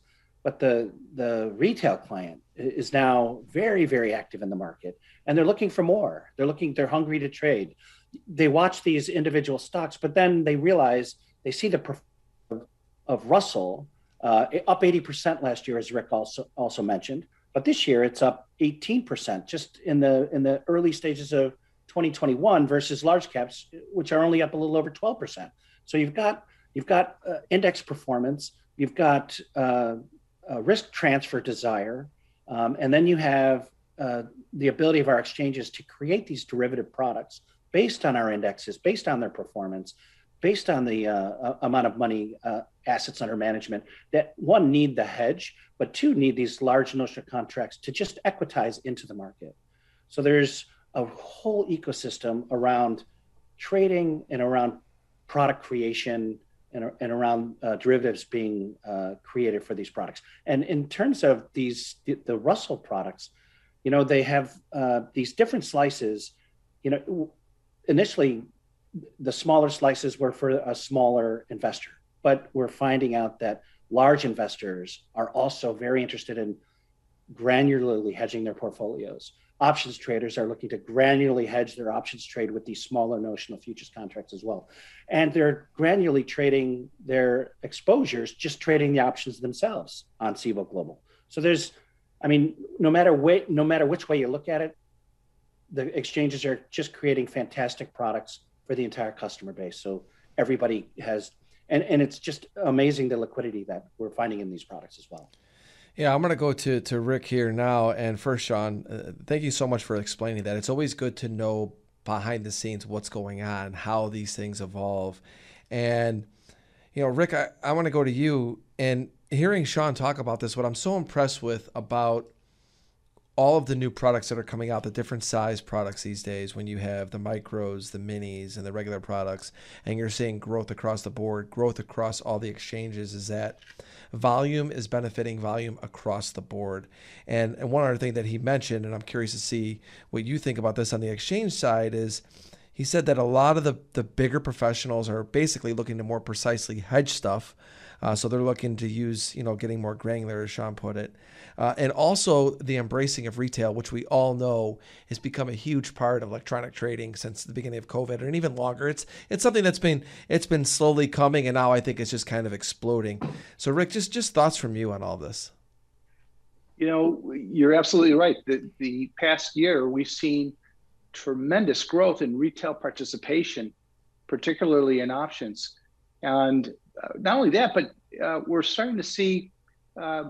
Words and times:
but 0.47 0.61
the 0.61 0.93
the 1.17 1.53
retail 1.57 1.97
client 1.97 2.41
is 2.55 2.93
now 2.93 3.41
very 3.49 3.85
very 3.85 4.15
active 4.15 4.43
in 4.43 4.49
the 4.49 4.55
market 4.55 4.97
and 5.27 5.37
they're 5.37 5.51
looking 5.53 5.71
for 5.77 5.83
more. 5.83 6.31
They're 6.37 6.47
looking 6.47 6.73
they're 6.73 6.95
hungry 6.99 7.19
to 7.19 7.29
trade. 7.29 7.75
They 8.29 8.47
watch 8.47 8.85
these 8.85 9.09
individual 9.09 9.59
stocks 9.59 9.97
but 9.97 10.15
then 10.15 10.45
they 10.45 10.55
realize 10.55 11.17
they 11.43 11.51
see 11.51 11.67
the 11.67 11.83
of 13.09 13.27
russell 13.27 13.89
uh, 14.21 14.47
up 14.69 14.83
80% 14.83 15.43
last 15.43 15.67
year 15.67 15.79
as 15.79 15.91
rick 15.91 16.09
also 16.13 16.49
also 16.55 16.81
mentioned 16.95 17.27
but 17.53 17.65
this 17.65 17.89
year 17.89 18.05
it's 18.05 18.23
up 18.23 18.49
18% 18.61 19.49
just 19.49 19.81
in 19.91 19.99
the 19.99 20.15
in 20.33 20.45
the 20.45 20.63
early 20.69 20.93
stages 20.93 21.33
of 21.33 21.55
2021 21.89 22.69
versus 22.69 23.03
large 23.03 23.31
caps 23.31 23.67
which 23.93 24.13
are 24.13 24.23
only 24.23 24.43
up 24.43 24.55
a 24.55 24.57
little 24.57 24.77
over 24.77 24.91
12% 24.91 25.51
so 25.87 25.97
you've 25.97 26.15
got 26.15 26.45
you've 26.75 26.87
got 26.87 27.17
uh, 27.29 27.39
index 27.51 27.83
performance 27.83 28.53
you've 28.77 28.95
got 28.95 29.39
uh, 29.57 29.97
uh, 30.51 30.63
risk 30.63 30.93
transfer 30.93 31.41
desire, 31.41 32.09
um, 32.49 32.77
and 32.79 32.93
then 32.93 33.07
you 33.07 33.17
have 33.17 33.71
uh, 33.99 34.23
the 34.53 34.69
ability 34.69 35.01
of 35.01 35.09
our 35.09 35.19
exchanges 35.19 35.71
to 35.71 35.83
create 35.83 36.27
these 36.27 36.45
derivative 36.45 36.93
products 36.93 37.41
based 37.73 38.05
on 38.05 38.17
our 38.17 38.33
indexes, 38.33 38.79
based 38.79 39.09
on 39.09 39.21
their 39.21 39.31
performance, 39.31 39.95
based 40.41 40.69
on 40.71 40.85
the 40.85 41.09
uh, 41.09 41.55
amount 41.63 41.87
of 41.87 41.97
money 41.97 42.37
uh, 42.45 42.61
assets 42.87 43.21
under 43.21 43.37
management 43.37 43.83
that 44.13 44.35
one 44.37 44.71
need 44.71 44.95
the 44.95 45.05
hedge, 45.05 45.57
but 45.79 45.93
two 45.93 46.15
need 46.15 46.37
these 46.37 46.63
large 46.63 46.95
notional 46.95 47.27
contracts 47.27 47.79
to 47.79 47.91
just 47.91 48.19
equitize 48.25 48.79
into 48.85 49.07
the 49.07 49.15
market. 49.15 49.55
So 50.09 50.23
there's 50.23 50.67
a 50.95 51.05
whole 51.05 51.69
ecosystem 51.69 52.47
around 52.51 53.05
trading 53.59 54.25
and 54.31 54.41
around 54.41 54.79
product 55.27 55.63
creation 55.63 56.39
and, 56.77 56.93
and 57.01 57.11
around 57.11 57.57
uh, 57.63 57.77
derivatives 57.77 58.25
being 58.25 58.77
uh, 58.87 59.15
created 59.23 59.65
for 59.65 59.75
these 59.75 59.89
products. 59.91 60.21
And 60.45 60.63
in 60.63 60.89
terms 60.89 61.25
of 61.25 61.49
these, 61.55 61.97
the, 62.05 62.19
the 62.27 62.37
Russell 62.37 62.77
products, 62.77 63.31
you 63.83 63.91
know, 63.91 64.05
they 64.05 64.23
have 64.23 64.53
uh, 64.73 65.01
these 65.15 65.33
different 65.33 65.65
slices. 65.65 66.33
You 66.83 66.91
know, 66.91 67.33
initially, 67.89 68.43
the 69.19 69.33
smaller 69.33 69.71
slices 69.71 70.19
were 70.19 70.33
for 70.33 70.51
a 70.51 70.75
smaller 70.75 71.47
investor, 71.49 71.93
but 72.23 72.51
we're 72.53 72.69
finding 72.69 73.15
out 73.15 73.41
that 73.41 73.63
large 73.91 74.25
investors 74.25 75.05
are 75.15 75.31
also 75.31 75.73
very 75.73 76.03
interested 76.03 76.37
in 76.37 76.57
granularly 77.33 78.15
hedging 78.15 78.45
their 78.45 78.55
portfolios 78.55 79.33
options 79.61 79.97
traders 79.97 80.37
are 80.37 80.47
looking 80.47 80.69
to 80.69 80.79
granularly 80.79 81.47
hedge 81.47 81.77
their 81.77 81.91
options 81.91 82.25
trade 82.25 82.51
with 82.51 82.65
these 82.65 82.83
smaller 82.83 83.19
notional 83.19 83.59
futures 83.59 83.91
contracts 83.95 84.33
as 84.35 84.45
well. 84.45 84.69
And 85.09 85.33
they're 85.33 85.69
granularly 85.79 86.27
trading 86.27 86.91
their 87.05 87.53
exposures, 87.63 88.33
just 88.33 88.61
trading 88.61 88.93
the 88.93 89.01
options 89.01 89.41
themselves 89.41 90.05
on 90.21 90.35
Cboe 90.35 90.69
Global. 90.69 91.01
So 91.29 91.41
there's, 91.41 91.73
I 92.23 92.29
mean, 92.29 92.55
no 92.79 92.91
matter 92.91 93.15
way, 93.15 93.45
no 93.49 93.65
matter 93.65 93.87
which 93.87 94.09
way 94.09 94.19
you 94.19 94.29
look 94.29 94.49
at 94.49 94.61
it, 94.61 94.77
the 95.73 95.97
exchanges 95.97 96.45
are 96.45 96.61
just 96.71 96.93
creating 96.93 97.27
fantastic 97.27 97.95
products 97.95 98.41
for 98.67 98.75
the 98.75 98.85
entire 98.85 99.13
customer 99.13 99.53
base. 99.53 99.81
So 99.81 100.05
everybody 100.37 100.91
has, 101.01 101.31
and, 101.69 101.83
and 101.83 102.03
it's 102.03 102.19
just 102.19 102.47
amazing 102.63 103.09
the 103.09 103.17
liquidity 103.17 103.65
that 103.65 103.87
we're 103.99 104.11
finding 104.11 104.41
in 104.41 104.51
these 104.51 104.65
products 104.65 104.99
as 104.99 105.07
well. 105.11 105.31
Yeah, 105.97 106.15
I'm 106.15 106.21
going 106.21 106.31
to 106.31 106.37
go 106.37 106.53
to, 106.53 106.81
to 106.83 107.01
Rick 107.01 107.25
here 107.25 107.51
now. 107.53 107.91
And 107.93 108.21
first, 108.21 108.45
Sean, 108.45 108.85
uh, 108.87 109.13
thank 109.27 109.43
you 109.43 109.51
so 109.51 109.67
much 109.67 109.83
for 109.83 109.97
explaining 109.97 110.43
that. 110.43 110.57
It's 110.59 110.69
always 110.69 110.93
good 110.93 111.17
to 111.19 111.29
know 111.29 111.73
behind 112.05 112.45
the 112.45 112.53
scenes 112.53 112.87
what's 112.87 113.09
going 113.09 113.41
on, 113.41 113.73
how 113.73 114.09
these 114.11 114.37
things 114.37 114.61
evolve. 114.61 115.23
And, 115.71 116.27
you 116.93 117.03
know, 117.03 117.09
Rick, 117.09 117.33
I, 117.33 117.49
I 117.63 117.73
want 117.73 117.87
to 117.87 117.91
go 117.91 118.05
to 118.05 118.11
you. 118.11 118.61
And 118.79 119.09
hearing 119.31 119.65
Sean 119.65 119.95
talk 119.95 120.19
about 120.19 120.41
this, 120.41 120.55
what 120.55 120.67
I'm 120.67 120.75
so 120.75 120.99
impressed 120.99 121.43
with 121.43 121.71
about 121.75 122.27
all 123.37 123.59
of 123.59 123.67
the 123.67 123.77
new 123.77 123.91
products 123.91 124.31
that 124.31 124.39
are 124.39 124.43
coming 124.43 124.71
out, 124.71 124.83
the 124.83 124.91
different 124.91 125.23
size 125.23 125.61
products 125.61 126.03
these 126.03 126.23
days, 126.23 126.57
when 126.57 126.67
you 126.67 126.79
have 126.79 127.11
the 127.11 127.19
micros, 127.19 127.91
the 127.91 127.99
minis, 127.99 128.57
and 128.57 128.65
the 128.65 128.73
regular 128.73 128.99
products, 128.99 129.53
and 129.85 129.99
you're 129.99 130.09
seeing 130.09 130.39
growth 130.39 130.71
across 130.71 131.03
the 131.03 131.11
board, 131.11 131.51
growth 131.51 131.79
across 131.79 132.23
all 132.23 132.39
the 132.39 132.49
exchanges, 132.49 133.13
is 133.13 133.29
that 133.29 133.59
volume 134.13 134.73
is 134.73 134.89
benefiting 134.89 135.39
volume 135.39 135.79
across 135.83 136.31
the 136.31 136.41
board. 136.41 136.87
And, 137.27 137.55
and 137.57 137.71
one 137.71 137.85
other 137.85 137.99
thing 137.99 138.15
that 138.15 138.27
he 138.27 138.39
mentioned, 138.39 138.87
and 138.87 138.95
I'm 138.95 139.03
curious 139.03 139.33
to 139.33 139.39
see 139.39 139.81
what 140.09 140.25
you 140.25 140.39
think 140.39 140.57
about 140.57 140.77
this 140.77 140.95
on 140.95 141.01
the 141.01 141.11
exchange 141.11 141.53
side, 141.53 141.95
is 141.95 142.23
he 142.73 142.85
said 142.85 143.05
that 143.07 143.19
a 143.19 143.25
lot 143.25 143.59
of 143.59 143.65
the, 143.65 143.79
the 143.93 144.05
bigger 144.05 144.41
professionals 144.41 145.09
are 145.11 145.23
basically 145.23 145.75
looking 145.75 145.99
to 145.99 146.05
more 146.05 146.21
precisely 146.21 146.81
hedge 146.81 147.11
stuff. 147.11 147.55
Uh, 148.03 148.15
so 148.15 148.29
they're 148.29 148.43
looking 148.43 148.77
to 148.77 148.89
use, 148.89 149.35
you 149.35 149.43
know, 149.43 149.55
getting 149.55 149.81
more 149.81 149.95
granular, 149.95 150.43
as 150.43 150.51
Sean 150.51 150.75
put 150.75 150.97
it. 150.97 151.15
Uh, 151.59 151.75
and 151.79 151.91
also 151.93 152.51
the 152.57 152.77
embracing 152.77 153.27
of 153.27 153.39
retail, 153.39 153.73
which 153.73 153.91
we 153.91 154.05
all 154.07 154.35
know 154.35 154.79
has 155.09 155.19
become 155.19 155.49
a 155.49 155.55
huge 155.55 155.95
part 155.95 156.23
of 156.23 156.29
electronic 156.29 156.75
trading 156.75 157.15
since 157.15 157.45
the 157.45 157.53
beginning 157.53 157.79
of 157.79 157.89
COVID, 157.89 158.21
and 158.21 158.37
even 158.37 158.55
longer. 158.55 158.89
It's 158.89 159.07
it's 159.31 159.43
something 159.43 159.65
that's 159.65 159.79
been 159.79 160.05
it's 160.29 160.47
been 160.47 160.65
slowly 160.65 161.09
coming, 161.09 161.47
and 161.47 161.55
now 161.55 161.73
I 161.73 161.81
think 161.81 161.99
it's 161.99 162.11
just 162.11 162.27
kind 162.27 162.47
of 162.47 162.53
exploding. 162.53 163.23
So, 163.57 163.73
Rick, 163.73 163.91
just 163.91 164.13
just 164.13 164.35
thoughts 164.35 164.57
from 164.57 164.77
you 164.77 164.93
on 164.93 165.03
all 165.03 165.17
this. 165.17 165.53
You 166.77 166.87
know, 166.89 167.33
you're 167.33 167.75
absolutely 167.75 168.15
right. 168.15 168.37
The 168.47 168.69
the 168.79 169.11
past 169.19 169.57
year 169.57 169.89
we've 169.89 170.09
seen 170.09 170.53
tremendous 171.15 171.83
growth 171.85 172.21
in 172.21 172.37
retail 172.37 172.75
participation, 172.75 173.73
particularly 174.27 175.01
in 175.01 175.11
options. 175.11 175.75
And 176.23 176.75
not 177.19 177.37
only 177.37 177.51
that, 177.51 177.73
but 177.75 177.93
uh, 178.23 178.41
we're 178.47 178.63
starting 178.63 178.97
to 178.97 179.03
see, 179.03 179.51
uh, 180.01 180.25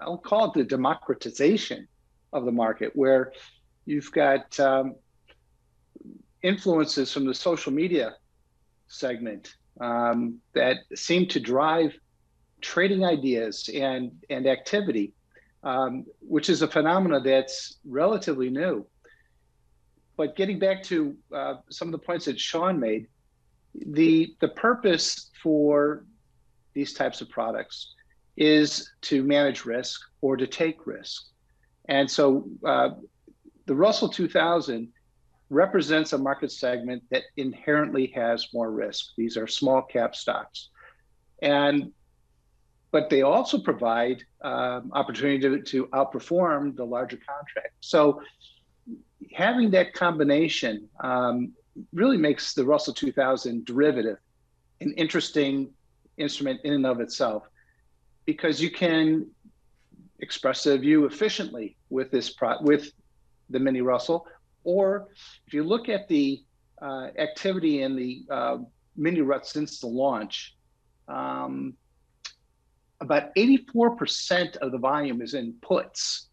I'll 0.00 0.18
call 0.18 0.50
it 0.50 0.54
the 0.54 0.64
democratization 0.64 1.86
of 2.32 2.44
the 2.44 2.52
market, 2.52 2.92
where 2.94 3.32
you've 3.86 4.10
got 4.12 4.58
um, 4.58 4.96
influences 6.42 7.12
from 7.12 7.26
the 7.26 7.34
social 7.34 7.72
media 7.72 8.14
segment 8.88 9.54
um, 9.80 10.40
that 10.54 10.78
seem 10.94 11.26
to 11.28 11.40
drive 11.40 11.92
trading 12.60 13.04
ideas 13.04 13.68
and, 13.74 14.12
and 14.30 14.46
activity, 14.46 15.12
um, 15.62 16.04
which 16.20 16.48
is 16.48 16.62
a 16.62 16.68
phenomena 16.68 17.20
that's 17.20 17.78
relatively 17.84 18.50
new. 18.50 18.86
But 20.16 20.36
getting 20.36 20.58
back 20.58 20.82
to 20.84 21.16
uh, 21.34 21.54
some 21.70 21.88
of 21.88 21.92
the 21.92 21.98
points 21.98 22.26
that 22.26 22.38
Sean 22.38 22.78
made, 22.78 23.08
the 23.74 24.34
the 24.40 24.48
purpose 24.48 25.30
for 25.42 26.04
these 26.74 26.92
types 26.92 27.20
of 27.20 27.28
products 27.28 27.94
is 28.36 28.90
to 29.02 29.22
manage 29.22 29.64
risk 29.64 30.00
or 30.20 30.36
to 30.36 30.46
take 30.46 30.86
risk, 30.86 31.26
and 31.88 32.10
so 32.10 32.48
uh, 32.64 32.90
the 33.66 33.74
Russell 33.74 34.08
2000 34.08 34.88
represents 35.50 36.12
a 36.12 36.18
market 36.18 36.50
segment 36.50 37.02
that 37.10 37.22
inherently 37.36 38.06
has 38.08 38.48
more 38.52 38.70
risk. 38.70 39.12
These 39.16 39.36
are 39.36 39.46
small 39.46 39.82
cap 39.82 40.16
stocks, 40.16 40.70
and 41.42 41.92
but 42.94 43.10
they 43.10 43.22
also 43.22 43.58
provide 43.58 44.22
um, 44.42 44.92
opportunity 44.94 45.40
to, 45.40 45.60
to 45.62 45.86
outperform 45.86 46.76
the 46.76 46.84
larger 46.84 47.16
contract. 47.16 47.74
So 47.80 48.22
having 49.32 49.70
that 49.72 49.94
combination 49.94 50.88
um, 51.02 51.54
really 51.92 52.16
makes 52.16 52.54
the 52.54 52.64
Russell 52.64 52.94
2000 52.94 53.64
derivative 53.64 54.18
an 54.80 54.92
interesting 54.94 55.70
instrument 56.16 56.60
in 56.64 56.74
and 56.74 56.86
of 56.86 57.00
itself 57.00 57.44
because 58.26 58.60
you 58.60 58.70
can 58.70 59.26
express 60.20 60.66
a 60.66 60.78
view 60.78 61.04
efficiently 61.06 61.76
with 61.90 62.10
this 62.10 62.30
pro- 62.30 62.60
with 62.62 62.90
the 63.50 63.58
mini 63.58 63.80
Russell, 63.80 64.26
or 64.64 65.08
if 65.46 65.52
you 65.52 65.62
look 65.62 65.88
at 65.88 66.08
the 66.08 66.42
uh, 66.80 67.08
activity 67.18 67.82
in 67.82 67.94
the 67.96 68.24
uh, 68.30 68.58
mini 68.96 69.20
Rut 69.20 69.46
since 69.46 69.80
the 69.80 69.86
launch, 69.86 70.56
um, 71.08 71.74
about 73.00 73.34
84% 73.34 74.56
of 74.56 74.72
the 74.72 74.78
volume 74.78 75.20
is 75.20 75.34
in 75.34 75.54
puts 75.60 76.28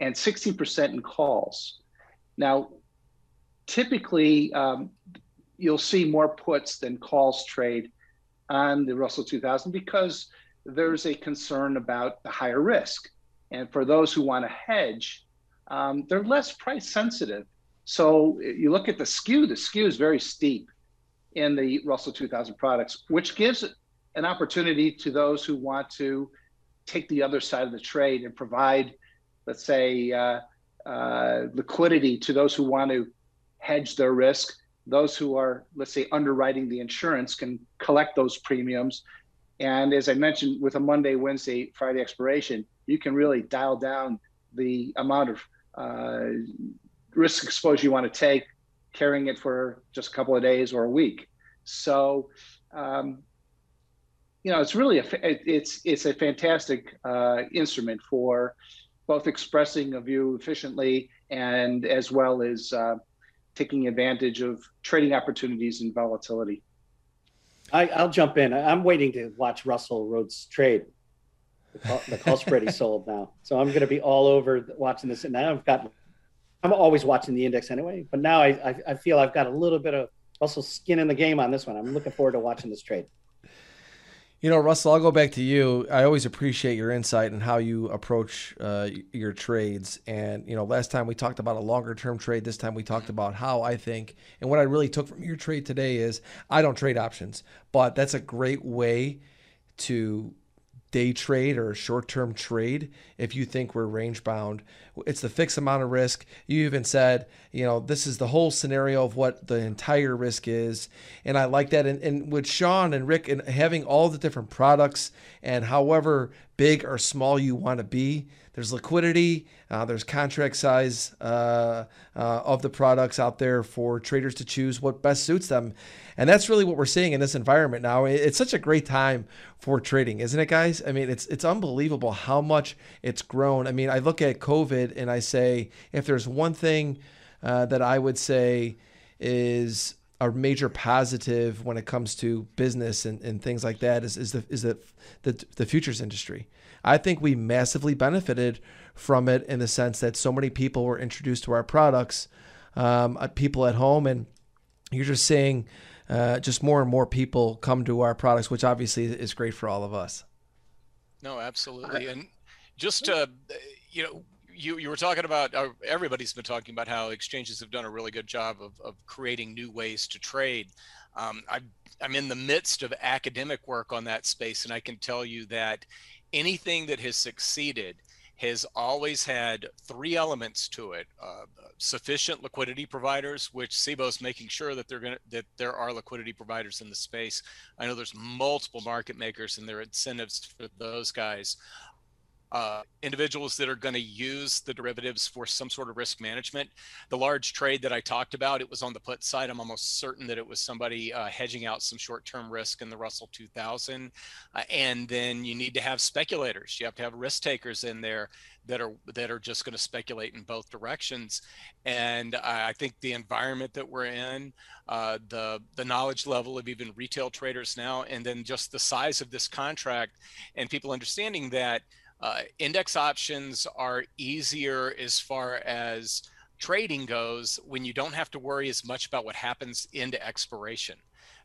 and 0.00 0.14
60% 0.14 0.90
in 0.90 1.02
calls. 1.02 1.80
Now, 2.36 2.68
typically, 3.68 4.52
um, 4.54 4.90
you'll 5.58 5.78
see 5.78 6.04
more 6.04 6.28
puts 6.28 6.78
than 6.78 6.98
calls 6.98 7.44
trade 7.44 7.92
on 8.48 8.86
the 8.86 8.96
Russell 8.96 9.22
2000 9.22 9.70
because 9.70 10.28
there's 10.64 11.06
a 11.06 11.14
concern 11.14 11.76
about 11.76 12.22
the 12.24 12.30
higher 12.30 12.60
risk. 12.60 13.10
And 13.52 13.70
for 13.70 13.84
those 13.84 14.12
who 14.12 14.22
want 14.22 14.44
to 14.44 14.48
hedge, 14.48 15.24
um, 15.68 16.04
they're 16.08 16.24
less 16.24 16.52
price 16.52 16.88
sensitive. 16.90 17.46
So 17.84 18.40
you 18.40 18.70
look 18.70 18.88
at 18.88 18.98
the 18.98 19.06
skew, 19.06 19.46
the 19.46 19.56
skew 19.56 19.86
is 19.86 19.96
very 19.96 20.18
steep 20.18 20.70
in 21.34 21.54
the 21.54 21.80
Russell 21.84 22.12
2000 22.12 22.56
products, 22.56 23.04
which 23.08 23.36
gives 23.36 23.64
an 24.14 24.24
opportunity 24.24 24.90
to 24.92 25.10
those 25.10 25.44
who 25.44 25.54
want 25.54 25.88
to 25.90 26.30
take 26.86 27.08
the 27.08 27.22
other 27.22 27.40
side 27.40 27.66
of 27.66 27.72
the 27.72 27.78
trade 27.78 28.24
and 28.24 28.34
provide, 28.34 28.94
let's 29.46 29.64
say, 29.64 30.10
uh, 30.12 30.40
uh, 30.86 31.46
liquidity 31.52 32.16
to 32.18 32.32
those 32.32 32.54
who 32.54 32.64
want 32.64 32.90
to 32.90 33.06
hedge 33.58 33.96
their 33.96 34.12
risk. 34.12 34.54
Those 34.86 35.16
who 35.16 35.36
are, 35.36 35.64
let's 35.76 35.92
say, 35.92 36.06
underwriting 36.12 36.68
the 36.68 36.80
insurance 36.80 37.34
can 37.34 37.58
collect 37.78 38.16
those 38.16 38.38
premiums. 38.38 39.02
And 39.60 39.92
as 39.92 40.08
I 40.08 40.14
mentioned, 40.14 40.62
with 40.62 40.76
a 40.76 40.80
Monday, 40.80 41.14
Wednesday, 41.14 41.72
Friday 41.76 42.00
expiration, 42.00 42.64
you 42.86 42.98
can 42.98 43.14
really 43.14 43.42
dial 43.42 43.76
down 43.76 44.18
the 44.54 44.92
amount 44.96 45.30
of 45.30 45.40
uh, 45.74 46.24
risk 47.14 47.44
exposure 47.44 47.84
you 47.84 47.90
want 47.90 48.12
to 48.12 48.18
take, 48.18 48.44
carrying 48.92 49.26
it 49.26 49.38
for 49.38 49.82
just 49.92 50.08
a 50.08 50.12
couple 50.12 50.34
of 50.34 50.42
days 50.42 50.72
or 50.72 50.84
a 50.84 50.90
week. 50.90 51.28
So, 51.64 52.30
um, 52.72 53.22
you 54.42 54.52
know, 54.52 54.60
it's 54.60 54.74
really 54.74 54.98
a 54.98 55.04
it's 55.12 55.80
it's 55.84 56.06
a 56.06 56.14
fantastic 56.14 56.96
uh, 57.04 57.42
instrument 57.52 58.00
for 58.08 58.54
both 59.06 59.26
expressing 59.26 59.94
a 59.94 60.00
view 60.00 60.36
efficiently 60.36 61.10
and 61.30 61.84
as 61.84 62.12
well 62.12 62.42
as 62.42 62.72
uh, 62.72 62.96
taking 63.58 63.88
advantage 63.88 64.40
of 64.40 64.62
trading 64.82 65.12
opportunities 65.12 65.80
and 65.80 65.92
volatility. 65.92 66.62
I, 67.72 67.86
will 68.02 68.08
jump 68.08 68.38
in. 68.38 68.54
I'm 68.54 68.84
waiting 68.84 69.12
to 69.12 69.32
watch 69.36 69.66
Russell 69.66 70.08
Rhoads 70.08 70.48
trade. 70.48 70.86
The 71.72 71.78
call, 71.80 72.02
the 72.08 72.18
call 72.18 72.36
spread 72.36 72.62
he 72.66 72.70
sold 72.70 73.06
now, 73.06 73.32
so 73.42 73.60
I'm 73.60 73.68
going 73.68 73.80
to 73.80 73.86
be 73.86 74.00
all 74.00 74.26
over 74.26 74.64
watching 74.78 75.10
this. 75.10 75.24
And 75.24 75.32
now 75.34 75.50
I've 75.50 75.64
got, 75.66 75.92
I'm 76.62 76.72
always 76.72 77.04
watching 77.04 77.34
the 77.34 77.44
index 77.44 77.70
anyway, 77.70 78.06
but 78.10 78.20
now 78.20 78.40
I, 78.40 78.48
I, 78.48 78.74
I 78.88 78.94
feel 78.94 79.18
I've 79.18 79.34
got 79.34 79.46
a 79.46 79.50
little 79.50 79.78
bit 79.78 79.92
of 79.92 80.08
Russell 80.40 80.62
skin 80.62 80.98
in 80.98 81.08
the 81.08 81.14
game 81.14 81.40
on 81.40 81.50
this 81.50 81.66
one. 81.66 81.76
I'm 81.76 81.92
looking 81.92 82.12
forward 82.12 82.32
to 82.32 82.38
watching 82.38 82.70
this 82.70 82.80
trade. 82.80 83.06
You 84.40 84.50
know, 84.50 84.58
Russell, 84.58 84.92
I'll 84.92 85.00
go 85.00 85.10
back 85.10 85.32
to 85.32 85.42
you. 85.42 85.84
I 85.90 86.04
always 86.04 86.24
appreciate 86.24 86.76
your 86.76 86.92
insight 86.92 87.32
and 87.32 87.42
how 87.42 87.56
you 87.56 87.88
approach 87.88 88.54
uh, 88.60 88.88
your 89.12 89.32
trades. 89.32 89.98
And, 90.06 90.48
you 90.48 90.54
know, 90.54 90.62
last 90.62 90.92
time 90.92 91.08
we 91.08 91.16
talked 91.16 91.40
about 91.40 91.56
a 91.56 91.60
longer 91.60 91.92
term 91.96 92.18
trade. 92.18 92.44
This 92.44 92.56
time 92.56 92.74
we 92.74 92.84
talked 92.84 93.08
about 93.08 93.34
how 93.34 93.62
I 93.62 93.76
think, 93.76 94.14
and 94.40 94.48
what 94.48 94.60
I 94.60 94.62
really 94.62 94.88
took 94.88 95.08
from 95.08 95.24
your 95.24 95.34
trade 95.34 95.66
today 95.66 95.96
is 95.96 96.22
I 96.48 96.62
don't 96.62 96.76
trade 96.76 96.96
options, 96.96 97.42
but 97.72 97.96
that's 97.96 98.14
a 98.14 98.20
great 98.20 98.64
way 98.64 99.18
to 99.78 100.32
day 100.90 101.12
trade 101.12 101.58
or 101.58 101.70
a 101.70 101.74
short 101.74 102.08
term 102.08 102.32
trade 102.32 102.90
if 103.18 103.34
you 103.34 103.44
think 103.44 103.74
we're 103.74 103.84
range 103.86 104.24
bound. 104.24 104.62
It's 105.06 105.20
the 105.20 105.28
fixed 105.28 105.58
amount 105.58 105.82
of 105.82 105.90
risk. 105.90 106.24
You 106.46 106.64
even 106.66 106.84
said, 106.84 107.26
you 107.52 107.64
know, 107.64 107.80
this 107.80 108.06
is 108.06 108.18
the 108.18 108.28
whole 108.28 108.50
scenario 108.50 109.04
of 109.04 109.16
what 109.16 109.46
the 109.46 109.56
entire 109.56 110.16
risk 110.16 110.48
is. 110.48 110.88
And 111.24 111.38
I 111.38 111.44
like 111.44 111.70
that. 111.70 111.86
And, 111.86 112.02
and 112.02 112.32
with 112.32 112.46
Sean 112.46 112.94
and 112.94 113.06
Rick 113.06 113.28
and 113.28 113.42
having 113.42 113.84
all 113.84 114.08
the 114.08 114.18
different 114.18 114.50
products 114.50 115.12
and 115.42 115.64
however 115.64 116.30
big 116.56 116.84
or 116.84 116.98
small 116.98 117.38
you 117.38 117.54
want 117.54 117.78
to 117.78 117.84
be, 117.84 118.26
there's 118.58 118.72
liquidity, 118.72 119.46
uh, 119.70 119.84
there's 119.84 120.02
contract 120.02 120.56
size 120.56 121.14
uh, 121.20 121.84
uh, 122.16 122.42
of 122.44 122.60
the 122.60 122.68
products 122.68 123.20
out 123.20 123.38
there 123.38 123.62
for 123.62 124.00
traders 124.00 124.34
to 124.34 124.44
choose 124.44 124.82
what 124.82 125.00
best 125.00 125.22
suits 125.22 125.46
them. 125.46 125.74
And 126.18 126.28
that's 126.28 126.48
really 126.48 126.64
what 126.64 126.76
we're 126.76 126.84
seeing 126.84 127.12
in 127.12 127.20
this 127.20 127.36
environment 127.36 127.84
now. 127.84 128.04
It's 128.04 128.36
such 128.36 128.52
a 128.52 128.58
great 128.58 128.84
time 128.84 129.26
for 129.56 129.80
trading, 129.80 130.18
isn't 130.18 130.38
it, 130.38 130.46
guys? 130.46 130.82
I 130.84 130.90
mean, 130.90 131.08
it's 131.08 131.26
it's 131.26 131.44
unbelievable 131.44 132.10
how 132.10 132.40
much 132.40 132.76
it's 133.02 133.22
grown. 133.22 133.68
I 133.68 133.72
mean, 133.72 133.88
I 133.88 134.00
look 134.00 134.20
at 134.20 134.40
COVID 134.40 134.94
and 134.96 135.08
I 135.10 135.20
say, 135.20 135.70
if 135.92 136.06
there's 136.06 136.26
one 136.26 136.54
thing 136.54 136.98
uh, 137.40 137.66
that 137.66 137.80
I 137.80 138.00
would 138.00 138.18
say 138.18 138.78
is 139.20 139.94
a 140.20 140.32
major 140.32 140.68
positive 140.68 141.64
when 141.64 141.76
it 141.76 141.86
comes 141.86 142.16
to 142.16 142.48
business 142.56 143.06
and, 143.06 143.20
and 143.22 143.40
things 143.40 143.62
like 143.62 143.78
that 143.78 144.02
is, 144.02 144.16
is 144.16 144.32
the 144.32 144.42
is 144.48 144.62
the, 144.62 144.76
the 145.22 145.44
the 145.54 145.66
futures 145.66 146.00
industry. 146.00 146.48
I 146.84 146.98
think 146.98 147.20
we 147.20 147.36
massively 147.36 147.94
benefited 147.94 148.58
from 148.92 149.28
it 149.28 149.44
in 149.44 149.60
the 149.60 149.68
sense 149.68 150.00
that 150.00 150.16
so 150.16 150.32
many 150.32 150.50
people 150.50 150.84
were 150.84 150.98
introduced 150.98 151.44
to 151.44 151.52
our 151.52 151.62
products, 151.62 152.26
um, 152.74 153.16
uh, 153.20 153.28
people 153.28 153.66
at 153.66 153.76
home, 153.76 154.08
and 154.08 154.26
you're 154.90 155.04
just 155.04 155.24
seeing 155.24 155.66
uh, 156.08 156.40
just 156.40 156.62
more 156.62 156.80
and 156.80 156.90
more 156.90 157.06
people 157.06 157.56
come 157.56 157.84
to 157.84 158.00
our 158.00 158.14
products, 158.14 158.50
which 158.50 158.64
obviously 158.64 159.04
is 159.04 159.34
great 159.34 159.54
for 159.54 159.68
all 159.68 159.84
of 159.84 159.94
us. 159.94 160.24
No, 161.22 161.38
absolutely, 161.40 162.06
and 162.06 162.28
just 162.76 163.04
to 163.06 163.28
you 163.90 164.02
know. 164.04 164.24
You, 164.60 164.78
you 164.78 164.88
were 164.88 164.96
talking 164.96 165.24
about 165.24 165.54
uh, 165.54 165.68
everybody's 165.86 166.32
been 166.32 166.42
talking 166.42 166.74
about 166.74 166.88
how 166.88 167.10
exchanges 167.10 167.60
have 167.60 167.70
done 167.70 167.84
a 167.84 167.90
really 167.90 168.10
good 168.10 168.26
job 168.26 168.56
of, 168.60 168.72
of 168.84 168.96
creating 169.06 169.54
new 169.54 169.70
ways 169.70 170.08
to 170.08 170.18
trade. 170.18 170.66
Um, 171.16 171.44
I, 171.48 171.60
I'm 172.00 172.16
in 172.16 172.26
the 172.26 172.34
midst 172.34 172.82
of 172.82 172.92
academic 173.00 173.68
work 173.68 173.92
on 173.92 174.02
that 174.04 174.26
space, 174.26 174.64
and 174.64 174.74
I 174.74 174.80
can 174.80 174.96
tell 174.96 175.24
you 175.24 175.46
that 175.46 175.84
anything 176.32 176.86
that 176.86 176.98
has 176.98 177.14
succeeded 177.14 177.98
has 178.38 178.66
always 178.74 179.24
had 179.24 179.66
three 179.84 180.16
elements 180.16 180.68
to 180.68 180.92
it: 180.92 181.06
uh, 181.22 181.44
sufficient 181.78 182.42
liquidity 182.42 182.86
providers, 182.86 183.50
which 183.52 183.72
Cboe's 183.72 184.20
making 184.20 184.48
sure 184.48 184.74
that 184.74 184.88
they're 184.88 185.00
going 185.00 185.16
that 185.30 185.46
there 185.56 185.74
are 185.74 185.92
liquidity 185.92 186.32
providers 186.32 186.80
in 186.80 186.88
the 186.88 186.94
space. 186.94 187.42
I 187.78 187.86
know 187.86 187.94
there's 187.94 188.14
multiple 188.14 188.80
market 188.80 189.16
makers, 189.16 189.58
and 189.58 189.68
there 189.68 189.78
are 189.78 189.82
incentives 189.82 190.44
for 190.56 190.68
those 190.78 191.12
guys 191.12 191.56
uh, 192.52 192.82
individuals 193.02 193.56
that 193.56 193.68
are 193.68 193.76
going 193.76 193.94
to 193.94 194.00
use 194.00 194.60
the 194.60 194.72
derivatives 194.72 195.26
for 195.26 195.44
some 195.44 195.68
sort 195.68 195.90
of 195.90 195.96
risk 195.96 196.20
management. 196.20 196.70
The 197.10 197.18
large 197.18 197.52
trade 197.52 197.82
that 197.82 197.92
I 197.92 198.00
talked 198.00 198.34
about, 198.34 198.60
it 198.60 198.70
was 198.70 198.82
on 198.82 198.92
the 198.92 199.00
put 199.00 199.22
side. 199.22 199.50
I'm 199.50 199.60
almost 199.60 199.98
certain 199.98 200.26
that 200.28 200.38
it 200.38 200.46
was 200.46 200.60
somebody 200.60 201.12
uh, 201.12 201.26
hedging 201.26 201.66
out 201.66 201.82
some 201.82 201.98
short-term 201.98 202.50
risk 202.50 202.80
in 202.80 202.88
the 202.88 202.96
Russell 202.96 203.28
2000. 203.32 204.10
Uh, 204.54 204.62
and 204.70 205.08
then 205.08 205.44
you 205.44 205.54
need 205.54 205.74
to 205.74 205.80
have 205.80 206.00
speculators. 206.00 206.78
You 206.80 206.86
have 206.86 206.94
to 206.96 207.02
have 207.02 207.14
risk 207.14 207.42
takers 207.42 207.84
in 207.84 208.00
there 208.00 208.30
that 208.68 208.80
are 208.80 208.92
that 209.14 209.30
are 209.30 209.38
just 209.38 209.64
going 209.64 209.72
to 209.72 209.78
speculate 209.78 210.34
in 210.34 210.42
both 210.42 210.70
directions. 210.70 211.42
And 211.84 212.36
I 212.36 212.72
think 212.74 212.94
the 213.00 213.14
environment 213.14 213.72
that 213.74 213.88
we're 213.88 214.06
in, 214.06 214.52
uh, 214.88 215.18
the 215.28 215.60
the 215.74 215.84
knowledge 215.84 216.26
level 216.26 216.58
of 216.58 216.68
even 216.68 216.92
retail 216.94 217.30
traders 217.30 217.76
now, 217.76 218.04
and 218.04 218.24
then 218.24 218.44
just 218.44 218.70
the 218.70 218.78
size 218.78 219.20
of 219.20 219.30
this 219.30 219.48
contract, 219.48 220.18
and 220.54 220.70
people 220.70 220.92
understanding 220.92 221.50
that 221.50 221.82
uh, 222.20 222.40
index 222.58 222.96
options 222.96 223.66
are 223.76 224.04
easier 224.16 224.94
as 224.98 225.20
far 225.20 225.56
as 225.56 226.22
trading 226.58 227.06
goes 227.06 227.60
when 227.66 227.84
you 227.84 227.92
don't 227.92 228.14
have 228.14 228.30
to 228.32 228.38
worry 228.38 228.68
as 228.68 228.84
much 228.84 229.06
about 229.06 229.24
what 229.24 229.36
happens 229.36 229.86
into 229.92 230.24
expiration. 230.26 230.96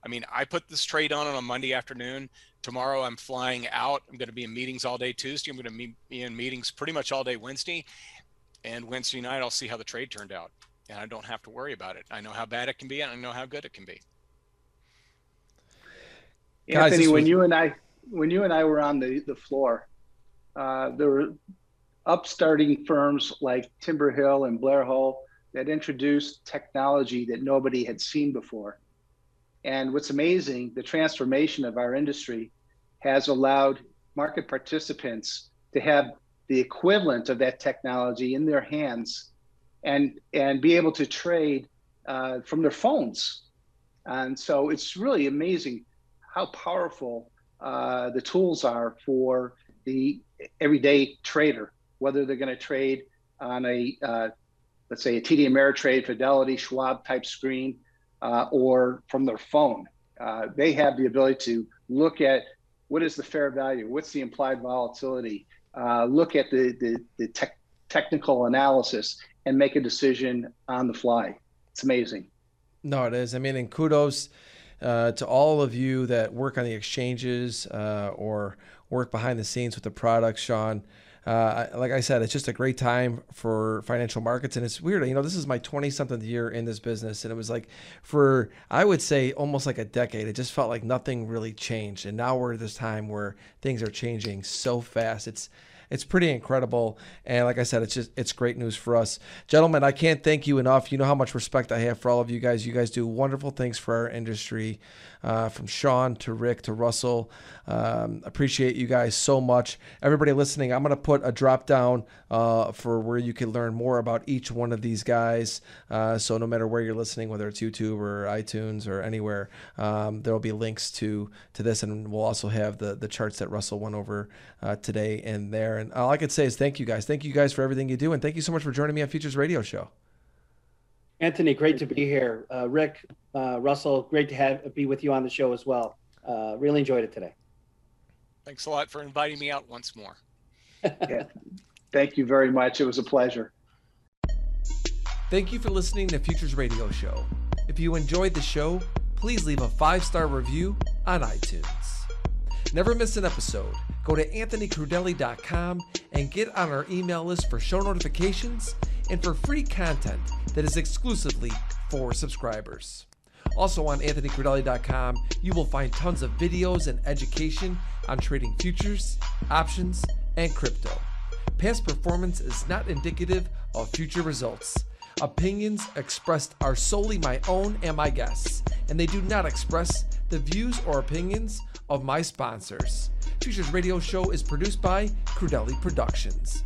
I 0.05 0.09
mean, 0.09 0.25
I 0.33 0.45
put 0.45 0.67
this 0.67 0.83
trade 0.83 1.13
on 1.13 1.27
on 1.27 1.35
a 1.35 1.41
Monday 1.41 1.73
afternoon. 1.73 2.29
Tomorrow 2.61 3.03
I'm 3.03 3.15
flying 3.15 3.67
out. 3.69 4.03
I'm 4.09 4.17
going 4.17 4.27
to 4.27 4.33
be 4.33 4.43
in 4.43 4.53
meetings 4.53 4.83
all 4.85 4.97
day 4.97 5.13
Tuesday. 5.13 5.51
I'm 5.51 5.57
going 5.57 5.65
to 5.65 5.93
be 6.09 6.21
in 6.21 6.35
meetings 6.35 6.71
pretty 6.71 6.93
much 6.93 7.11
all 7.11 7.23
day 7.23 7.35
Wednesday. 7.35 7.85
And 8.65 8.85
Wednesday 8.85 9.21
night, 9.21 9.41
I'll 9.41 9.49
see 9.49 9.67
how 9.67 9.77
the 9.77 9.83
trade 9.83 10.09
turned 10.09 10.31
out. 10.31 10.51
And 10.89 10.97
I 10.97 11.05
don't 11.05 11.25
have 11.25 11.41
to 11.43 11.49
worry 11.49 11.73
about 11.73 11.95
it. 11.95 12.05
I 12.11 12.21
know 12.21 12.31
how 12.31 12.45
bad 12.45 12.69
it 12.69 12.77
can 12.77 12.87
be 12.87 13.01
and 13.01 13.11
I 13.11 13.15
know 13.15 13.31
how 13.31 13.45
good 13.45 13.65
it 13.65 13.73
can 13.73 13.85
be. 13.85 14.01
Anthony, 16.67 17.03
Guys, 17.03 17.07
when 17.09 17.23
was... 17.23 17.29
you 17.29 17.41
and 17.41 17.53
I 17.53 17.75
when 18.09 18.29
you 18.29 18.43
and 18.43 18.51
I 18.51 18.63
were 18.63 18.81
on 18.81 18.99
the, 18.99 19.19
the 19.19 19.35
floor, 19.35 19.87
uh, 20.55 20.91
there 20.97 21.09
were 21.09 21.33
upstarting 22.05 22.85
firms 22.85 23.33
like 23.41 23.71
Timber-Hill 23.81 24.45
and 24.45 24.59
Blair 24.59 24.83
Hull 24.83 25.23
that 25.53 25.69
introduced 25.69 26.45
technology 26.45 27.25
that 27.25 27.43
nobody 27.43 27.83
had 27.83 28.01
seen 28.01 28.33
before. 28.33 28.79
And 29.63 29.93
what's 29.93 30.09
amazing, 30.09 30.73
the 30.75 30.83
transformation 30.83 31.63
of 31.63 31.77
our 31.77 31.95
industry 31.95 32.51
has 32.99 33.27
allowed 33.27 33.79
market 34.15 34.47
participants 34.47 35.49
to 35.73 35.79
have 35.79 36.11
the 36.47 36.59
equivalent 36.59 37.29
of 37.29 37.39
that 37.39 37.59
technology 37.59 38.35
in 38.35 38.45
their 38.45 38.61
hands 38.61 39.31
and 39.83 40.19
and 40.33 40.61
be 40.61 40.75
able 40.75 40.91
to 40.91 41.05
trade 41.05 41.67
uh, 42.07 42.39
from 42.45 42.61
their 42.61 42.71
phones. 42.71 43.43
And 44.05 44.37
so 44.37 44.69
it's 44.69 44.97
really 44.97 45.27
amazing 45.27 45.85
how 46.33 46.47
powerful 46.47 47.31
uh, 47.61 48.09
the 48.09 48.21
tools 48.21 48.63
are 48.63 48.95
for 49.05 49.53
the 49.85 50.21
everyday 50.59 51.17
trader, 51.23 51.71
whether 51.99 52.25
they're 52.25 52.35
going 52.35 52.55
to 52.55 52.61
trade 52.61 53.03
on 53.39 53.65
a, 53.65 53.97
uh, 54.01 54.29
let's 54.89 55.03
say, 55.03 55.17
a 55.17 55.21
TD 55.21 55.47
Ameritrade, 55.47 56.05
Fidelity, 56.05 56.57
Schwab 56.57 57.05
type 57.05 57.25
screen, 57.25 57.79
uh, 58.21 58.47
or 58.51 59.03
from 59.07 59.25
their 59.25 59.37
phone. 59.37 59.85
Uh, 60.19 60.47
they 60.55 60.73
have 60.73 60.97
the 60.97 61.05
ability 61.05 61.35
to 61.45 61.67
look 61.89 62.21
at 62.21 62.43
what 62.87 63.03
is 63.03 63.15
the 63.15 63.23
fair 63.23 63.49
value, 63.49 63.87
what's 63.87 64.11
the 64.11 64.21
implied 64.21 64.61
volatility, 64.61 65.45
uh, 65.75 66.05
look 66.05 66.35
at 66.35 66.45
the, 66.51 66.75
the, 66.79 66.97
the 67.17 67.27
te- 67.29 67.47
technical 67.89 68.45
analysis, 68.45 69.17
and 69.45 69.57
make 69.57 69.75
a 69.75 69.81
decision 69.81 70.53
on 70.67 70.87
the 70.87 70.93
fly. 70.93 71.35
It's 71.71 71.83
amazing. 71.83 72.27
No, 72.83 73.05
it 73.05 73.13
is. 73.13 73.33
I 73.33 73.39
mean, 73.39 73.55
and 73.55 73.69
kudos 73.69 74.29
uh, 74.81 75.11
to 75.13 75.25
all 75.25 75.61
of 75.61 75.73
you 75.73 76.05
that 76.07 76.33
work 76.33 76.57
on 76.57 76.65
the 76.65 76.73
exchanges 76.73 77.65
uh, 77.67 78.11
or 78.15 78.57
work 78.93 79.11
behind 79.11 79.37
the 79.37 79.43
scenes 79.43 79.75
with 79.75 79.83
the 79.83 79.91
products, 79.91 80.41
Sean. 80.41 80.83
Uh, 81.25 81.67
like 81.75 81.91
I 81.91 82.01
said, 82.01 82.21
it's 82.21 82.33
just 82.33 82.49
a 82.49 82.53
great 82.53 82.77
time 82.77 83.23
for 83.31 83.81
financial 83.83 84.21
markets, 84.21 84.57
and 84.57 84.65
it's 84.65 84.81
weird. 84.81 85.07
You 85.07 85.13
know, 85.13 85.21
this 85.21 85.35
is 85.35 85.47
my 85.47 85.57
twenty 85.57 85.89
something 85.89 86.19
year 86.21 86.49
in 86.49 86.65
this 86.65 86.79
business, 86.79 87.23
and 87.23 87.31
it 87.31 87.35
was 87.35 87.49
like 87.49 87.67
for 88.01 88.49
I 88.69 88.83
would 88.83 89.01
say 89.01 89.31
almost 89.31 89.65
like 89.65 89.77
a 89.77 89.85
decade. 89.85 90.27
It 90.27 90.33
just 90.33 90.51
felt 90.51 90.69
like 90.69 90.83
nothing 90.83 91.27
really 91.27 91.53
changed, 91.53 92.05
and 92.05 92.17
now 92.17 92.35
we're 92.35 92.53
at 92.53 92.59
this 92.59 92.75
time 92.75 93.07
where 93.07 93.35
things 93.61 93.81
are 93.81 93.87
changing 93.87 94.43
so 94.43 94.81
fast. 94.81 95.27
It's 95.27 95.49
it's 95.89 96.03
pretty 96.03 96.29
incredible. 96.29 96.97
And 97.25 97.45
like 97.45 97.57
I 97.57 97.63
said, 97.63 97.83
it's 97.83 97.93
just 97.93 98.11
it's 98.17 98.33
great 98.33 98.57
news 98.57 98.75
for 98.75 98.97
us, 98.97 99.19
gentlemen. 99.47 99.83
I 99.83 99.91
can't 99.91 100.23
thank 100.23 100.45
you 100.45 100.57
enough. 100.57 100.91
You 100.91 100.97
know 100.97 101.05
how 101.05 101.15
much 101.15 101.33
respect 101.35 101.71
I 101.71 101.79
have 101.79 101.99
for 101.99 102.09
all 102.09 102.19
of 102.19 102.29
you 102.29 102.39
guys. 102.39 102.67
You 102.67 102.73
guys 102.73 102.89
do 102.89 103.07
wonderful 103.07 103.51
things 103.51 103.77
for 103.77 103.95
our 103.95 104.09
industry, 104.09 104.79
uh, 105.23 105.49
from 105.49 105.67
Sean 105.67 106.15
to 106.17 106.33
Rick 106.33 106.63
to 106.63 106.73
Russell. 106.73 107.31
Um, 107.65 108.21
appreciate 108.25 108.75
you 108.75 108.87
guys 108.87 109.15
so 109.15 109.39
much. 109.39 109.79
Everybody 110.01 110.33
listening, 110.33 110.73
I'm 110.73 110.83
gonna 110.83 110.97
put 110.97 111.21
a 111.23 111.31
drop 111.31 111.65
down 111.65 112.03
uh, 112.29 112.71
for 112.71 112.99
where 112.99 113.17
you 113.17 113.33
can 113.33 113.51
learn 113.51 113.73
more 113.73 113.99
about 113.99 114.23
each 114.27 114.51
one 114.51 114.71
of 114.71 114.81
these 114.81 115.03
guys. 115.03 115.61
Uh, 115.89 116.17
so 116.17 116.37
no 116.37 116.47
matter 116.47 116.67
where 116.67 116.81
you're 116.81 116.95
listening, 116.95 117.29
whether 117.29 117.47
it's 117.47 117.61
YouTube 117.61 117.99
or 117.99 118.25
iTunes 118.25 118.87
or 118.87 119.01
anywhere, 119.01 119.49
um, 119.77 120.21
there 120.21 120.33
will 120.33 120.39
be 120.39 120.51
links 120.51 120.91
to 120.91 121.29
to 121.53 121.63
this, 121.63 121.83
and 121.83 122.11
we'll 122.11 122.21
also 122.21 122.49
have 122.49 122.77
the 122.77 122.95
the 122.95 123.07
charts 123.07 123.39
that 123.39 123.49
Russell 123.49 123.79
went 123.79 123.95
over 123.95 124.29
uh, 124.61 124.75
today 124.75 125.21
in 125.23 125.51
there. 125.51 125.77
And 125.77 125.93
all 125.93 126.09
I 126.09 126.17
could 126.17 126.31
say 126.31 126.45
is 126.45 126.55
thank 126.57 126.79
you 126.79 126.85
guys. 126.85 127.05
Thank 127.05 127.23
you 127.23 127.33
guys 127.33 127.53
for 127.53 127.61
everything 127.61 127.89
you 127.89 127.97
do. 127.97 128.13
And 128.13 128.21
thank 128.21 128.35
you 128.35 128.41
so 128.41 128.51
much 128.51 128.63
for 128.63 128.71
joining 128.71 128.95
me 128.95 129.01
on 129.01 129.07
Futures 129.07 129.37
Radio 129.37 129.61
Show. 129.61 129.89
Anthony, 131.23 131.53
great 131.53 131.77
to 131.77 131.85
be 131.85 132.03
here. 132.03 132.45
Uh, 132.53 132.67
Rick, 132.67 133.05
uh, 133.33 133.57
Russell, 133.61 134.01
great 134.09 134.27
to 134.27 134.35
have 134.35 134.75
be 134.75 134.85
with 134.85 135.05
you 135.05 135.13
on 135.13 135.23
the 135.23 135.29
show 135.29 135.53
as 135.53 135.65
well. 135.65 135.97
Uh, 136.27 136.57
really 136.59 136.81
enjoyed 136.81 137.05
it 137.05 137.13
today. 137.13 137.33
Thanks 138.43 138.65
a 138.65 138.69
lot 138.69 138.91
for 138.91 139.01
inviting 139.01 139.39
me 139.39 139.49
out 139.49 139.69
once 139.69 139.95
more. 139.95 140.17
yeah. 140.83 141.23
Thank 141.93 142.17
you 142.17 142.25
very 142.25 142.51
much. 142.51 142.81
It 142.81 142.85
was 142.85 142.97
a 142.97 143.03
pleasure. 143.03 143.53
Thank 145.29 145.53
you 145.53 145.59
for 145.59 145.69
listening 145.69 146.09
to 146.09 146.19
Futures 146.19 146.55
Radio 146.55 146.91
Show. 146.91 147.25
If 147.69 147.79
you 147.79 147.95
enjoyed 147.95 148.33
the 148.33 148.41
show, 148.41 148.81
please 149.15 149.45
leave 149.45 149.61
a 149.61 149.69
five 149.69 150.03
star 150.03 150.27
review 150.27 150.75
on 151.07 151.21
iTunes. 151.21 152.01
Never 152.73 152.95
miss 152.95 153.15
an 153.15 153.23
episode. 153.23 153.73
Go 154.03 154.15
to 154.15 154.29
anthonycrudele.com 154.29 155.79
and 156.11 156.29
get 156.29 156.53
on 156.57 156.69
our 156.69 156.85
email 156.91 157.23
list 157.23 157.49
for 157.49 157.61
show 157.61 157.79
notifications 157.79 158.75
and 159.09 159.21
for 159.23 159.33
free 159.33 159.63
content 159.63 160.19
that 160.53 160.65
is 160.65 160.77
exclusively 160.77 161.51
for 161.89 162.13
subscribers. 162.13 163.05
Also 163.55 163.85
on 163.87 163.99
anthonycrudele.com, 163.99 165.17
you 165.41 165.53
will 165.53 165.65
find 165.65 165.91
tons 165.93 166.23
of 166.23 166.31
videos 166.37 166.87
and 166.87 166.99
education 167.05 167.77
on 168.07 168.17
trading 168.17 168.55
futures, 168.59 169.17
options, 169.51 170.03
and 170.37 170.55
crypto. 170.55 170.89
Past 171.57 171.85
performance 171.85 172.41
is 172.41 172.67
not 172.67 172.87
indicative 172.87 173.49
of 173.75 173.89
future 173.89 174.21
results. 174.21 174.85
Opinions 175.21 175.87
expressed 175.95 176.55
are 176.61 176.75
solely 176.75 177.19
my 177.19 177.39
own 177.47 177.77
and 177.83 177.95
my 177.95 178.09
guests, 178.09 178.63
and 178.89 178.99
they 178.99 179.05
do 179.05 179.21
not 179.23 179.45
express 179.45 180.05
the 180.29 180.39
views 180.39 180.81
or 180.87 180.99
opinions 180.99 181.61
of 181.89 182.03
my 182.03 182.21
sponsors. 182.21 183.11
Futures 183.41 183.71
Radio 183.71 183.99
Show 183.99 184.31
is 184.31 184.41
produced 184.41 184.81
by 184.81 185.07
Crudele 185.25 185.79
Productions. 185.81 186.63